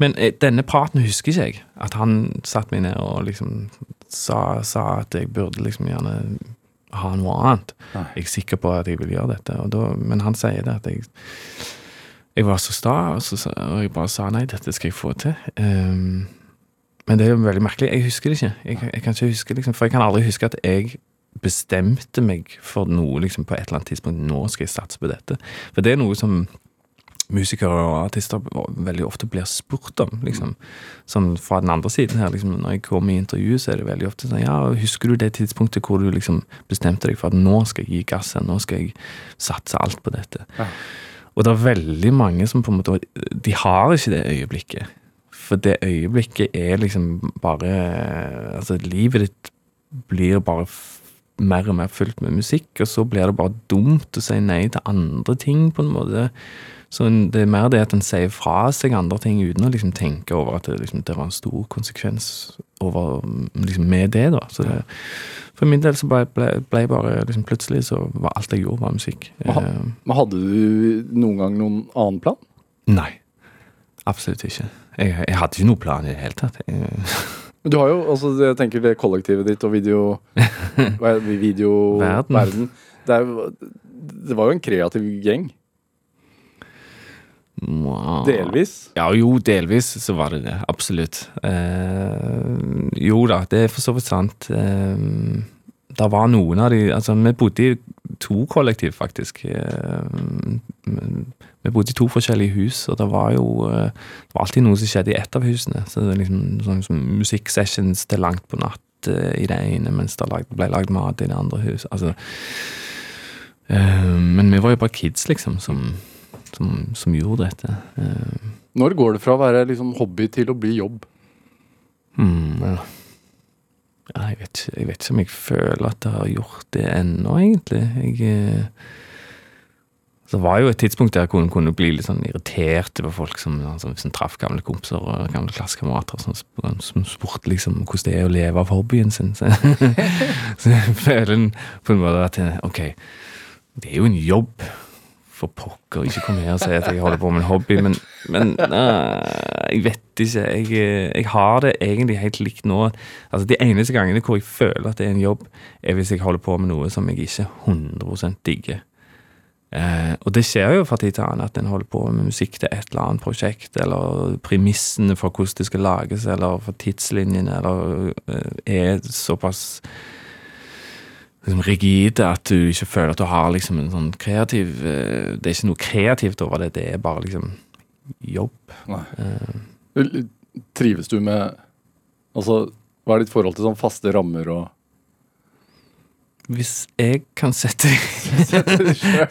Men 0.00 0.16
denne 0.40 0.64
praten 0.64 1.04
husker 1.04 1.34
ikke 1.34 1.44
jeg. 1.50 1.62
At 1.76 1.98
han 2.00 2.40
satte 2.42 2.72
meg 2.72 2.86
ned 2.88 2.96
og 2.96 3.26
liksom 3.28 3.68
sa, 4.08 4.62
sa 4.64 5.02
at 5.02 5.14
jeg 5.14 5.28
burde 5.34 5.60
liksom 5.60 5.90
gjerne 5.92 6.38
ha 7.02 7.14
noe 7.18 7.38
annet. 7.40 7.74
Nei. 7.94 8.04
Jeg 8.16 8.28
er 8.28 8.32
sikker 8.34 8.60
på 8.62 8.72
at 8.76 8.90
jeg 8.90 9.00
vil 9.00 9.14
gjøre 9.14 9.34
dette. 9.36 9.56
Da, 9.72 9.88
men 9.96 10.24
han 10.24 10.38
sier 10.38 10.66
det 10.66 10.78
at 10.80 10.90
jeg 10.90 11.04
jeg 12.36 12.44
var 12.44 12.58
så 12.60 12.72
sta, 12.76 12.90
og, 13.16 13.22
så, 13.24 13.48
og 13.56 13.78
jeg 13.80 13.90
bare 13.94 14.10
sa 14.12 14.26
nei, 14.28 14.42
dette 14.44 14.72
skal 14.76 14.90
jeg 14.90 14.94
få 14.94 15.14
til. 15.16 15.32
Um, 15.56 16.26
men 17.08 17.18
det 17.18 17.26
er 17.26 17.32
jo 17.32 17.38
veldig 17.40 17.62
merkelig. 17.64 17.88
Jeg 17.88 18.04
husker 18.04 18.30
det 18.30 18.36
ikke. 18.36 18.54
Jeg, 18.64 18.90
jeg 18.92 19.02
kan 19.02 19.16
ikke 19.16 19.30
huske, 19.30 19.54
liksom, 19.54 19.74
For 19.74 19.86
jeg 19.86 19.94
kan 19.94 20.04
aldri 20.04 20.24
huske 20.26 20.46
at 20.50 20.56
jeg 20.64 20.98
bestemte 21.42 22.20
meg 22.24 22.52
for 22.60 22.88
noe 22.90 23.22
liksom, 23.24 23.46
på 23.48 23.56
et 23.56 23.66
eller 23.66 23.80
annet 23.80 23.92
tidspunkt. 23.92 24.20
Nå 24.20 24.42
skal 24.52 24.66
jeg 24.66 24.74
satse 24.74 25.00
på 25.00 25.08
dette. 25.08 25.38
For 25.72 25.84
det 25.84 25.94
er 25.94 26.00
noe 26.00 26.16
som 26.18 26.42
musikere 27.32 27.74
og 27.82 27.96
artister 28.04 28.42
veldig 28.76 29.06
ofte 29.06 29.26
blir 29.30 29.46
spurt 29.50 30.00
om. 30.04 30.20
liksom. 30.26 30.54
Sånn 31.10 31.32
fra 31.40 31.60
den 31.62 31.72
andre 31.74 31.90
siden 31.90 32.20
her, 32.20 32.30
liksom, 32.30 32.60
Når 32.62 32.76
jeg 32.76 32.82
kommer 32.82 33.12
i 33.12 33.18
intervju, 33.18 33.58
så 33.58 33.72
er 33.72 33.76
det 33.80 33.86
veldig 33.86 34.06
ofte 34.06 34.28
sånn 34.28 34.44
Ja, 34.44 34.74
husker 34.74 35.08
du 35.08 35.16
det 35.16 35.32
tidspunktet 35.38 35.86
hvor 35.86 35.98
du 35.98 36.10
liksom 36.10 36.44
bestemte 36.68 37.08
deg 37.08 37.18
for 37.18 37.28
at 37.28 37.38
nå 37.38 37.64
skal 37.66 37.84
jeg 37.84 37.92
gi 37.92 38.02
gassen, 38.14 38.46
nå 38.46 38.60
skal 38.60 38.78
jeg 38.78 38.94
satse 39.38 39.78
alt 39.80 40.02
på 40.02 40.14
dette? 40.14 40.46
Ja. 40.58 40.66
Og 41.36 41.44
det 41.44 41.52
er 41.52 41.66
veldig 41.74 42.12
mange 42.16 42.46
som 42.48 42.62
på 42.62 42.72
en 42.72 42.80
måte 42.80 43.00
De 43.14 43.52
har 43.52 43.92
ikke 43.92 44.14
det 44.14 44.24
øyeblikket. 44.26 44.86
For 45.30 45.56
det 45.56 45.76
øyeblikket 45.82 46.54
er 46.56 46.78
liksom 46.78 47.32
bare 47.42 48.56
Altså, 48.56 48.78
livet 48.82 49.28
ditt 49.28 49.52
blir 50.08 50.40
bare 50.40 50.66
mer 51.38 51.68
og 51.68 51.76
mer 51.76 51.90
fullt 51.92 52.22
med 52.24 52.32
musikk, 52.38 52.68
og 52.80 52.88
så 52.88 53.04
blir 53.04 53.26
det 53.28 53.36
bare 53.36 53.54
dumt 53.70 54.16
å 54.16 54.22
si 54.24 54.38
nei 54.40 54.62
til 54.72 54.80
andre 54.88 55.34
ting, 55.36 55.66
på 55.76 55.82
en 55.84 55.92
måte. 55.92 56.30
Så 56.88 57.08
det 57.32 57.42
er 57.42 57.48
mer 57.50 57.66
det 57.68 57.80
at 57.82 57.92
en 57.92 58.00
sier 58.04 58.30
fra 58.32 58.70
seg 58.72 58.94
andre 58.96 59.18
ting 59.20 59.40
uten 59.42 59.66
å 59.66 59.70
liksom 59.74 59.90
tenke 59.92 60.36
over 60.38 60.56
at 60.56 60.68
det, 60.70 60.78
liksom, 60.80 61.02
det 61.04 61.16
var 61.18 61.26
en 61.28 61.34
stor 61.34 61.66
konsekvens 61.68 62.28
over, 62.80 63.20
liksom, 63.58 63.84
med 63.90 64.14
det. 64.14 64.30
da. 64.32 64.40
Så 64.48 64.62
det, 64.64 64.78
for 65.58 65.66
min 65.68 65.82
del 65.82 65.96
så 65.98 66.06
ble, 66.08 66.22
ble, 66.36 66.48
ble 66.70 66.84
bare 66.88 67.18
liksom, 67.26 67.44
Plutselig 67.48 67.82
så 67.90 67.98
var 68.14 68.32
alt 68.38 68.52
jeg 68.54 68.62
gjorde, 68.62 68.80
var 68.86 68.94
musikk. 68.96 69.28
Eh, 69.44 69.58
Men 70.06 70.16
hadde 70.16 70.40
du 70.40 71.04
noen 71.16 71.36
gang 71.42 71.58
noen 71.58 71.78
annen 71.94 72.20
plan? 72.24 72.38
nei. 72.86 73.16
Absolutt 74.06 74.44
ikke. 74.46 74.68
Jeg, 75.02 75.14
jeg 75.26 75.34
hadde 75.36 75.56
ikke 75.58 75.66
noen 75.66 75.80
plan 75.82 76.04
i 76.06 76.12
det 76.12 76.20
hele 76.22 76.36
tatt. 76.38 76.60
Jeg, 76.70 76.92
Men 77.66 77.72
Du 77.74 77.80
har 77.80 77.90
jo, 77.90 77.98
altså 78.12 78.30
jeg 78.38 78.54
tenker 78.60 78.82
det 78.84 78.94
kollektivet 79.00 79.48
ditt 79.48 79.64
og 79.66 79.72
video... 79.74 80.02
er 81.10 81.18
videoverden. 81.18 82.36
Verden. 82.36 82.68
Det, 83.06 83.16
er 83.16 83.56
det 84.28 84.36
var 84.38 84.50
jo 84.50 84.54
en 84.54 84.62
kreativ 84.62 85.06
gjeng. 85.24 85.48
Wow. 87.66 88.22
Delvis. 88.28 88.74
Ja, 88.94 89.08
jo, 89.16 89.32
delvis 89.42 89.88
så 90.04 90.14
var 90.14 90.34
det 90.34 90.44
det. 90.44 90.54
Absolutt. 90.70 91.24
Eh, 91.42 92.54
jo 93.08 93.24
da, 93.26 93.40
det 93.50 93.64
er 93.64 93.72
for 93.72 93.82
så 93.82 93.96
vidt 93.96 94.06
sant. 94.06 94.50
Eh, 94.52 94.96
det 95.96 96.08
var 96.12 96.28
noen 96.28 96.60
av 96.60 96.70
de 96.70 96.90
Altså, 96.92 97.16
vi 97.18 97.32
bodde 97.32 97.70
i 97.70 97.76
to 98.22 98.44
kollektiv, 98.52 98.94
faktisk. 98.94 99.42
Eh, 99.48 100.06
vi 101.66 101.74
bodde 101.74 101.92
i 101.92 101.98
to 101.98 102.06
forskjellige 102.10 102.54
hus, 102.54 102.84
og 102.92 102.98
det 103.00 103.08
var 103.10 103.32
jo 103.34 103.46
eh, 103.68 103.90
Det 103.90 104.36
var 104.36 104.46
alltid 104.46 104.66
noe 104.66 104.78
som 104.78 104.90
skjedde 104.90 105.14
i 105.14 105.18
ett 105.18 105.38
av 105.38 105.46
husene. 105.46 105.84
Så 105.90 106.02
det 106.02 106.10
var 106.12 106.20
liksom 106.20 106.42
sånn 106.66 106.82
som 106.86 107.00
musikksessions 107.20 108.04
til 108.06 108.22
langt 108.22 108.44
på 108.50 108.60
natt 108.60 109.10
eh, 109.10 109.32
i 109.42 109.46
det 109.50 109.58
ene, 109.58 109.94
mens 109.94 110.18
det 110.20 110.28
ble 110.52 110.70
lagd 110.72 110.92
mat 110.94 111.22
i 111.24 111.30
det 111.30 111.36
andre 111.36 111.62
huset. 111.64 111.88
Altså 111.90 112.12
eh, 113.72 114.12
Men 114.20 114.52
vi 114.54 114.62
var 114.62 114.76
jo 114.76 114.82
bare 114.84 114.94
kids, 114.94 115.26
liksom, 115.32 115.58
som, 115.62 115.82
som, 116.52 116.92
som 116.94 117.16
gjorde 117.16 117.48
dette. 117.48 117.78
Når 118.76 118.94
går 118.98 119.16
det 119.16 119.24
fra 119.24 119.34
å 119.36 119.40
være 119.40 119.66
liksom 119.70 119.94
hobby 119.98 120.28
til 120.32 120.52
å 120.52 120.58
bli 120.58 120.76
jobb? 120.78 121.02
Hmm, 122.16 122.62
ja. 122.62 122.76
Ja, 124.14 124.28
jeg, 124.30 124.38
vet, 124.38 124.60
jeg 124.70 124.86
vet 124.86 125.02
ikke 125.02 125.14
om 125.14 125.20
jeg 125.20 125.32
føler 125.34 125.88
at 125.88 126.06
jeg 126.06 126.14
har 126.14 126.28
gjort 126.30 126.68
det 126.76 126.84
ennå, 126.92 127.32
egentlig. 127.42 127.82
Jeg 128.20 128.60
Så 130.26 130.40
var 130.42 130.58
jo 130.58 130.70
et 130.70 130.78
tidspunkt 130.82 131.14
der 131.14 131.26
jeg 131.26 131.30
kunne, 131.30 131.50
kunne 131.52 131.74
bli 131.76 131.92
litt 131.94 132.08
sånn 132.08 132.24
irritert 132.26 132.98
over 133.02 133.14
folk 133.14 133.38
som, 133.38 133.60
altså, 133.70 133.92
hvis 133.92 134.08
traff 134.16 134.34
gamle 134.42 134.64
kompiser 134.66 134.98
og 134.98 135.28
gamle 135.34 135.54
klassekamerater 135.54 136.18
som, 136.22 136.34
som 136.82 137.06
spurte 137.06 137.50
liksom 137.52 137.84
hvordan 137.84 138.08
det 138.08 138.16
er 138.16 138.26
å 138.26 138.32
leve 138.32 138.64
av 138.64 138.72
hobbyen 138.74 139.14
sin. 139.14 139.36
Så, 139.38 139.50
så 140.60 140.74
jeg 140.74 140.96
føler 140.98 141.46
på 141.86 141.94
en 141.94 142.02
måte 142.02 142.26
at 142.26 142.66
ok, 142.66 142.82
det 143.82 143.92
er 143.92 144.00
jo 144.00 144.10
en 144.10 144.18
jobb. 144.18 144.66
For 145.36 145.52
pokker, 145.52 146.06
ikke 146.08 146.22
kom 146.24 146.38
her 146.40 146.54
og 146.54 146.62
si 146.62 146.70
at 146.72 146.86
jeg 146.88 147.02
holder 147.02 147.18
på 147.20 147.28
med 147.28 147.42
en 147.42 147.48
hobby, 147.50 147.76
men, 147.84 147.92
men 148.32 148.54
uh, 148.56 149.20
jeg 149.68 149.82
vet 149.84 150.22
ikke. 150.24 150.44
Jeg, 150.48 150.70
eh, 150.72 151.10
jeg 151.12 151.26
har 151.28 151.60
det 151.60 151.74
egentlig 151.84 152.16
helt 152.22 152.40
likt 152.40 152.64
nå. 152.64 152.86
Altså 153.28 153.44
De 153.50 153.58
eneste 153.60 153.92
gangene 153.92 154.22
hvor 154.24 154.38
jeg 154.40 154.46
føler 154.48 154.88
at 154.88 154.96
det 154.96 155.10
er 155.10 155.12
en 155.12 155.20
jobb, 155.20 155.44
er 155.84 155.98
hvis 155.98 156.14
jeg 156.14 156.24
holder 156.24 156.40
på 156.40 156.56
med 156.56 156.72
noe 156.72 156.88
som 156.90 157.12
jeg 157.12 157.28
ikke 157.28 157.44
100% 157.68 158.40
digger. 158.48 158.80
Eh, 159.76 160.14
og 160.24 160.32
det 160.32 160.44
skjer 160.46 160.78
jo 160.78 160.84
fra 160.88 160.96
tid 161.00 161.16
til 161.16 161.26
annen 161.26 161.44
at 161.44 161.58
en 161.60 161.68
holder 161.68 161.88
på 161.92 162.04
med 162.08 162.30
musikk 162.30 162.56
til 162.60 162.70
et 162.70 162.92
eller 162.92 163.02
annet 163.02 163.24
prosjekt, 163.24 163.76
eller 163.82 164.38
premissene 164.46 165.16
for 165.18 165.34
hvordan 165.34 165.58
det 165.58 165.66
skal 165.68 165.84
lages, 165.84 166.28
eller 166.32 166.62
for 166.64 166.78
tidslinjene, 166.80 167.58
eller 167.58 168.12
eh, 168.32 168.52
er 168.78 169.02
såpass 169.04 169.82
liksom 171.46 171.62
rigide 171.66 172.26
at 172.26 172.48
du 172.48 172.70
ikke 172.72 172.88
føler 172.90 173.12
at 173.12 173.20
du 173.20 173.28
har 173.30 173.52
liksom 173.54 173.78
en 173.78 173.92
sånn 173.92 174.08
kreativ 174.18 174.80
eh, 174.82 175.36
Det 175.38 175.50
er 175.50 175.54
ikke 175.54 175.68
noe 175.68 175.82
kreativt 175.82 176.42
over 176.42 176.64
det, 176.64 176.72
det 176.78 176.88
er 176.94 177.02
bare 177.02 177.22
liksom 177.26 177.52
jobb. 178.26 178.74
Eh, 179.18 180.16
Trives 180.76 181.10
du 181.12 181.20
med 181.20 181.62
Altså, 182.36 182.66
hva 183.04 183.16
er 183.16 183.22
ditt 183.22 183.32
forhold 183.32 183.56
til 183.56 183.64
sånn 183.64 183.78
faste 183.80 184.10
rammer 184.12 184.48
og 184.52 184.64
hvis 186.52 186.86
jeg 186.98 187.24
kan 187.38 187.54
sette 187.56 187.90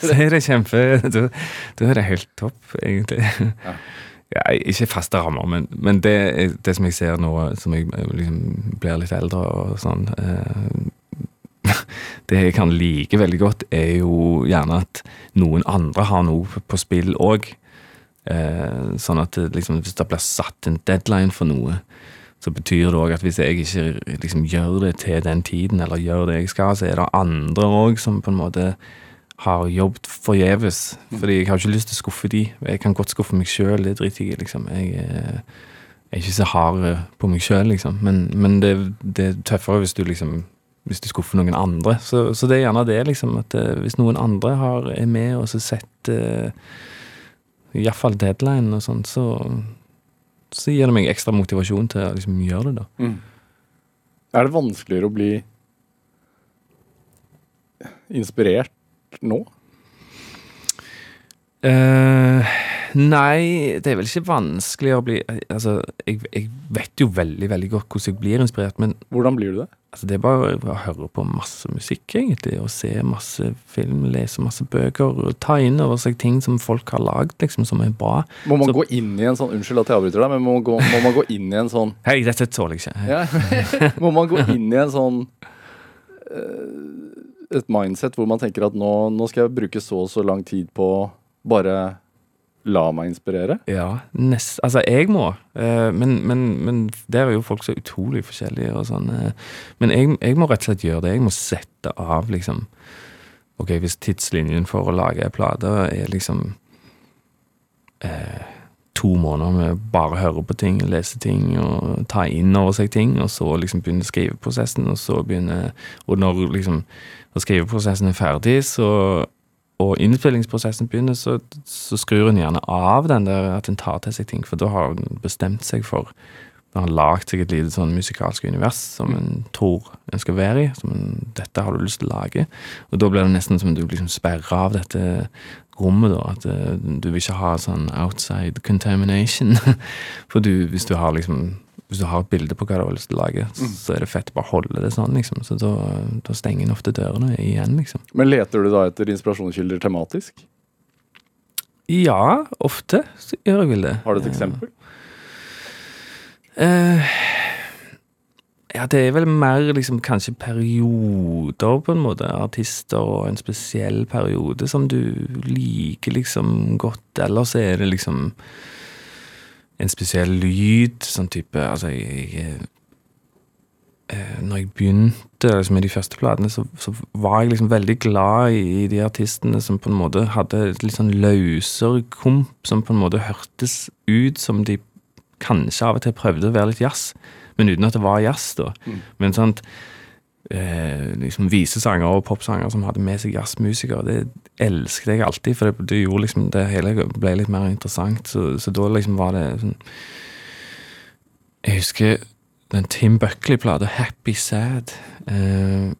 så 0.01 0.11
er 0.15 0.33
det 0.33 0.41
kjempe 0.43 0.81
Da, 1.03 1.27
da 1.79 1.87
er 1.89 1.99
det 1.99 2.09
helt 2.09 2.29
topp, 2.39 2.59
egentlig. 2.81 3.23
Ja. 3.63 3.77
Ja, 4.33 4.41
ikke 4.51 4.87
faste 4.89 5.19
rammer, 5.21 5.45
men, 5.47 5.67
men 5.69 5.99
det, 6.03 6.57
det 6.65 6.73
som 6.75 6.87
jeg 6.87 6.95
ser 6.97 7.19
nå 7.21 7.31
som 7.61 7.75
jeg 7.75 7.85
eh, 7.93 8.07
liksom 8.17 8.77
blir 8.81 8.97
litt 8.99 9.13
eldre 9.15 9.43
og 9.45 9.75
sånn 9.79 10.07
eh, 10.17 11.69
Det 12.29 12.41
jeg 12.41 12.55
kan 12.57 12.73
like 12.73 13.19
veldig 13.21 13.39
godt, 13.39 13.67
er 13.73 13.99
jo 13.99 14.43
gjerne 14.49 14.81
at 14.81 15.03
noen 15.37 15.63
andre 15.69 16.07
har 16.09 16.25
noe 16.25 16.63
på 16.65 16.77
spill 16.81 17.13
òg. 17.21 17.47
Eh, 18.25 18.95
sånn 19.01 19.21
at 19.21 19.37
det, 19.37 19.51
liksom, 19.53 19.79
hvis 19.85 19.97
det 19.97 20.07
blir 20.09 20.21
satt 20.21 20.69
en 20.69 20.79
deadline 20.89 21.33
for 21.33 21.49
noe, 21.49 21.79
så 22.45 22.51
betyr 22.53 22.91
det 22.93 22.99
òg 22.99 23.15
at 23.15 23.23
hvis 23.25 23.39
jeg 23.41 23.57
ikke 23.57 24.17
liksom, 24.21 24.43
gjør 24.45 24.83
det 24.83 24.91
til 25.01 25.23
den 25.25 25.41
tiden, 25.43 25.79
eller 25.81 25.97
gjør 25.97 26.27
det 26.29 26.35
jeg 26.35 26.51
skal, 26.53 26.75
så 26.77 26.85
er 26.85 26.99
det 26.99 27.07
andre 27.17 27.65
òg 27.65 27.97
som 28.01 28.21
på 28.21 28.29
en 28.29 28.37
måte 28.37 28.67
har 29.41 29.65
jobbet 29.67 30.05
forgjeves. 30.07 30.99
Fordi 31.09 31.39
jeg 31.39 31.47
har 31.47 31.57
ikke 31.57 31.73
lyst 31.73 31.89
til 31.89 31.97
å 31.97 32.03
skuffe 32.03 32.29
de. 32.29 32.43
Jeg 32.61 32.81
kan 32.83 32.93
godt 32.93 33.15
skuffe 33.15 33.35
meg 33.35 33.49
sjøl, 33.49 33.81
det 33.83 33.97
driter 33.97 34.23
jeg 34.23 34.35
i, 34.35 34.41
liksom. 34.43 34.67
Jeg 34.69 34.93
eh, 35.01 35.39
er 36.11 36.21
ikke 36.21 36.35
så 36.37 36.47
hard 36.53 36.85
eh, 36.85 37.01
på 37.17 37.29
meg 37.33 37.41
sjøl, 37.41 37.65
liksom. 37.73 37.97
Men, 38.05 38.27
men 38.37 38.59
det, 38.61 38.75
det 39.01 39.25
er 39.31 39.41
tøffere 39.49 39.81
hvis 39.81 39.97
du 39.97 40.05
liksom 40.05 40.43
hvis 40.85 41.01
du 41.01 41.07
skuffer 41.09 41.39
noen 41.39 41.55
andre. 41.57 41.95
Så, 41.97 42.35
så 42.37 42.45
det 42.45 42.59
er 42.59 42.67
gjerne 42.67 42.85
det, 42.85 42.99
liksom. 43.09 43.39
At 43.41 43.57
eh, 43.57 43.73
hvis 43.81 43.97
noen 43.97 44.21
andre 44.21 44.53
har, 44.61 44.91
er 44.93 45.09
med 45.09 45.33
og 45.39 45.49
så 45.49 45.57
setter 45.57 46.51
uh, 46.53 46.75
iallfall 47.73 48.13
deadline 48.21 48.69
og 48.77 48.85
sånn, 48.85 49.01
så, 49.09 49.25
så 50.53 50.73
gir 50.73 50.89
det 50.89 50.95
meg 50.95 51.09
ekstra 51.11 51.33
motivasjon 51.35 51.89
til 51.91 52.03
å 52.03 52.13
liksom 52.15 52.37
gjøre 52.45 52.71
det, 52.71 52.83
da. 52.83 53.11
Er 54.35 54.47
det 54.47 54.55
vanskeligere 54.55 55.09
å 55.09 55.15
bli 55.15 55.31
inspirert 58.13 58.71
nå? 59.25 59.41
Uh, 61.65 62.45
nei, 62.93 63.79
det 63.81 63.89
er 63.89 63.97
vel 63.97 64.05
ikke 64.05 64.27
vanskelig 64.27 64.91
å 64.93 64.99
bli 65.01 65.15
Altså, 65.49 65.79
jeg, 66.05 66.19
jeg 66.29 66.49
vet 66.75 67.01
jo 67.01 67.07
veldig, 67.09 67.47
veldig 67.49 67.69
godt 67.71 67.87
hvordan 67.89 68.11
jeg 68.11 68.19
blir 68.21 68.43
inspirert, 68.43 68.77
men 68.81 68.93
Hvordan 69.09 69.39
blir 69.39 69.55
du 69.55 69.63
det? 69.63 69.69
Altså, 69.95 70.07
det 70.11 70.17
er 70.17 70.21
bare 70.25 70.51
å 70.59 70.75
høre 70.83 71.07
på 71.15 71.23
masse 71.25 71.69
musikk, 71.71 72.03
egentlig, 72.19 72.57
og 72.59 72.67
se 72.73 72.91
masse 73.07 73.47
film, 73.71 74.03
lese 74.11 74.43
masse 74.43 74.65
bøker, 74.67 75.15
og 75.23 75.37
ta 75.39 75.55
inn 75.63 75.79
over 75.79 75.95
seg 76.01 76.17
ting 76.21 76.41
som 76.43 76.59
folk 76.59 76.91
har 76.91 76.99
lagd, 77.05 77.37
liksom, 77.41 77.63
som 77.65 77.79
er 77.81 77.93
bra. 77.95 78.25
Må 78.45 78.57
man 78.59 78.67
Så- 78.69 78.75
gå 78.75 78.85
inn 78.99 79.13
i 79.19 79.23
en 79.29 79.35
sånn 79.39 79.53
Unnskyld 79.55 79.79
at 79.85 79.87
jeg 79.93 79.97
avbryter 79.97 80.19
deg, 80.21 80.29
men 80.35 80.43
må, 80.43 80.53
man 80.59 80.63
gå, 80.67 80.75
må 80.83 81.01
man 81.07 81.13
gå 81.15 81.23
inn 81.31 81.47
i 81.53 81.55
en 81.63 81.69
sånn 81.71 81.95
Hei, 82.05 82.19
dette 82.27 82.45
tåler 82.51 82.75
jeg 82.75 82.91
ikke. 82.91 83.07
ja, 83.07 83.91
Må 84.03 84.11
man 84.13 84.27
gå 84.27 84.43
inn 84.53 84.67
i 84.73 84.77
en 84.83 84.91
sånn 84.91 85.21
eh, 86.31 87.57
Et 87.57 87.69
mindset 87.71 88.15
hvor 88.17 88.27
man 88.27 88.39
tenker 88.41 88.65
at 88.67 88.75
nå, 88.77 88.91
nå 89.15 89.27
skal 89.31 89.45
jeg 89.47 89.55
bruke 89.55 89.81
så 89.83 90.03
og 90.05 90.09
så 90.11 90.23
lang 90.25 90.43
tid 90.43 90.67
på 90.75 90.89
bare 91.45 91.97
la 92.65 92.85
meg 92.95 93.11
inspirere? 93.11 93.59
Ja, 93.69 93.99
nest, 94.17 94.59
altså 94.63 94.81
jeg 94.87 95.09
må, 95.13 95.33
eh, 95.55 95.91
men, 95.93 96.17
men, 96.27 96.45
men 96.65 96.89
der 97.11 97.29
er 97.29 97.35
jo 97.35 97.45
folk 97.45 97.63
så 97.63 97.75
utrolig 97.77 98.25
forskjellige 98.25 98.73
og 98.73 98.87
sånn. 98.89 99.09
eh, 99.13 99.31
men 99.79 99.93
jeg, 99.93 100.17
jeg 100.21 100.37
må 100.37 100.49
rett 100.49 100.65
og 100.65 100.71
slett 100.71 100.85
gjøre 100.87 101.05
det. 101.05 101.15
Jeg 101.15 101.25
må 101.25 101.33
sette 101.33 101.95
av, 101.97 102.31
liksom 102.33 102.65
Ok, 103.55 103.69
hvis 103.79 103.95
tidslinjen 104.03 104.65
for 104.67 104.89
å 104.89 104.91
lage 104.91 105.23
ei 105.23 105.31
plate 105.31 105.69
er 105.85 106.09
liksom 106.11 106.41
eh, 108.03 108.41
to 108.99 109.13
måneder 109.15 109.53
med 109.55 109.85
bare 109.93 110.19
høre 110.19 110.43
på 110.43 110.57
ting, 110.59 110.81
lese 110.83 111.19
ting 111.23 111.53
og 111.59 112.01
ta 112.11 112.25
inn 112.27 112.51
over 112.55 112.75
seg 112.75 112.91
ting, 112.91 113.13
og 113.23 113.29
så 113.31 113.55
liksom 113.55 113.79
begynne 113.85 114.03
skriveprosessen, 114.03 114.89
og 114.91 114.97
så 114.99 115.21
begynne 115.23 115.71
Og 116.07 116.19
når 116.19 116.49
liksom 116.51 116.83
når 117.35 117.43
skriveprosessen 117.43 118.07
er 118.07 118.15
ferdig, 118.15 118.63
så 118.63 118.89
og 119.83 119.97
innspillingsprosessen 119.99 120.87
begynner, 120.87 121.17
så, 121.19 121.37
så 121.67 121.99
skrur 121.99 122.29
hun 122.29 122.39
gjerne 122.39 122.61
av 122.71 123.09
den 123.11 123.27
der 123.27 123.51
at 123.57 123.67
hun 123.67 123.79
tar 123.79 123.99
til 124.03 124.15
seg 124.15 124.29
ting, 124.31 124.45
for 124.47 124.59
da 124.59 124.69
har 124.71 124.93
hun 124.93 125.21
bestemt 125.23 125.67
seg 125.67 125.85
for 125.87 126.13
Da 126.75 126.81
har 126.83 126.91
lagd 126.91 127.29
seg 127.31 127.39
et 127.39 127.53
lite 127.55 127.71
sånn 127.71 127.93
musikalsk 127.95 128.43
univers 128.43 128.75
som 128.97 129.13
hun 129.15 129.45
tror 129.55 129.93
hun 130.11 130.19
skal 130.19 130.35
være 130.35 130.63
i. 130.63 130.71
som 130.75 130.91
hun, 130.91 131.21
Dette 131.37 131.63
har 131.63 131.71
du 131.71 131.79
lyst 131.79 132.01
til 132.01 132.09
å 132.09 132.17
lage. 132.17 132.47
Og 132.91 132.99
da 132.99 133.07
blir 133.07 133.23
det 133.23 133.31
nesten 133.31 133.59
som 133.59 133.71
du 133.75 133.85
liksom 133.85 134.09
sperrer 134.11 134.51
av 134.51 134.73
dette 134.75 135.03
rommet, 135.79 136.11
da. 136.11 136.33
At 136.33 136.45
eh, 136.45 136.75
du 136.75 137.07
vil 137.13 137.21
ikke 137.21 137.39
ha 137.39 137.53
sånn 137.55 137.87
outside 137.95 138.59
contamination. 138.67 139.55
For 140.31 140.43
du, 140.43 140.67
hvis 140.67 140.87
du 140.89 140.97
har 140.99 141.15
liksom 141.15 141.53
hvis 141.89 142.01
du 142.01 142.07
har 142.09 142.23
et 142.23 142.29
bilde 142.31 142.55
på 142.57 142.65
hva 142.65 142.79
du 142.79 142.85
har 142.87 142.95
lyst 142.95 143.11
til 143.11 143.19
å 143.19 143.23
lage, 143.23 143.45
så 143.53 143.93
er 143.95 144.01
det 144.01 144.09
fett 144.09 144.31
å 144.33 144.37
bare 144.39 144.49
holde 144.49 144.81
det 144.81 144.89
sånn, 144.95 145.13
liksom. 145.13 145.43
Så 145.45 145.57
da, 145.61 145.71
da 146.25 146.35
stenger 146.37 146.65
en 146.65 146.73
ofte 146.73 146.93
dørene 146.95 147.35
igjen, 147.37 147.77
liksom. 147.77 148.01
Men 148.17 148.31
leter 148.31 148.65
du 148.65 148.71
da 148.73 148.87
etter 148.89 149.11
inspirasjonskilder 149.13 149.83
tematisk? 149.83 150.45
Ja, 151.91 152.45
ofte 152.65 153.03
så 153.21 153.37
gjør 153.45 153.61
jeg 153.61 153.73
vel 153.75 153.85
det. 153.85 153.95
Har 154.07 154.17
du 154.17 154.23
et 154.23 154.31
eksempel? 154.31 154.71
Uh, 156.57 157.15
Ja, 158.75 158.83
det 158.91 158.99
er 159.05 159.13
vel 159.15 159.27
mer 159.29 159.69
liksom 159.75 160.01
kanskje 160.03 160.33
perioder, 160.35 161.77
på 161.85 161.93
en 161.93 162.01
måte. 162.03 162.27
Artister 162.27 162.99
og 162.99 163.29
en 163.29 163.39
spesiell 163.39 164.03
periode 164.09 164.67
som 164.67 164.89
du 164.91 164.99
liker 165.47 166.11
liksom 166.17 166.75
godt. 166.81 167.21
Ellers 167.23 167.55
er 167.55 167.79
det 167.79 167.87
liksom 167.93 168.33
en 169.81 169.91
spesiell 169.91 170.31
lyd, 170.39 171.03
sånn 171.03 171.29
type 171.31 171.59
Altså, 171.59 171.91
jeg, 171.91 172.29
jeg 172.33 172.53
eh, 174.13 174.37
Når 174.45 174.61
jeg 174.61 174.69
begynte 174.77 175.51
liksom, 175.51 175.77
med 175.77 175.85
de 175.85 175.91
første 175.91 176.19
platene, 176.19 176.49
så, 176.49 176.65
så 176.79 176.93
var 177.13 177.41
jeg 177.41 177.53
liksom 177.53 177.71
veldig 177.73 177.97
glad 178.07 178.55
i, 178.55 178.63
i 178.83 178.87
de 178.91 179.01
artistene 179.03 179.61
som 179.61 179.79
på 179.81 179.91
en 179.91 179.99
måte 179.99 180.25
hadde 180.35 180.61
et 180.71 180.85
litt 180.85 180.95
sånn 180.95 181.11
løsere 181.13 182.05
komp, 182.15 182.53
som 182.67 182.83
på 182.85 182.95
en 182.95 183.01
måte 183.03 183.23
hørtes 183.27 183.89
ut 184.07 184.41
som 184.41 184.63
de 184.65 184.79
kanskje 185.43 185.85
av 185.85 185.99
og 185.99 186.05
til 186.05 186.15
prøvde 186.15 186.49
å 186.49 186.55
være 186.55 186.71
litt 186.71 186.81
jazz, 186.81 187.11
men 187.59 187.69
uten 187.69 187.87
at 187.87 187.97
det 187.97 188.03
var 188.03 188.23
jazz, 188.23 188.53
da. 188.57 188.71
Men 189.21 189.35
sant 189.35 189.61
eh, 190.51 191.15
liksom 191.21 191.49
visesanger 191.51 192.05
og 192.05 192.23
popsanger 192.27 192.69
som 192.69 192.83
hadde 192.87 193.03
med 193.03 193.21
seg 193.21 193.35
jazzmusikere, 193.35 194.05
det 194.05 194.19
elsket 194.61 195.15
jeg 195.15 195.25
alltid, 195.25 195.57
for 195.57 195.71
det, 195.71 195.89
det 195.89 196.03
gjorde 196.03 196.25
liksom 196.25 196.47
det 196.53 196.67
hele 196.71 196.95
ble 197.17 197.35
litt 197.41 197.51
mer 197.51 197.67
interessant. 197.71 198.27
Så, 198.27 198.55
så 198.61 198.73
da 198.75 198.87
liksom 198.91 199.19
var 199.19 199.35
det 199.35 199.47
sånn 199.63 199.75
Jeg 201.65 201.81
husker 201.81 202.17
den 202.71 202.85
Tim 202.89 203.19
Buckley-plata, 203.19 203.85
'Happy 203.85 204.33
Sad'. 204.33 204.93
Eh, 205.27 205.93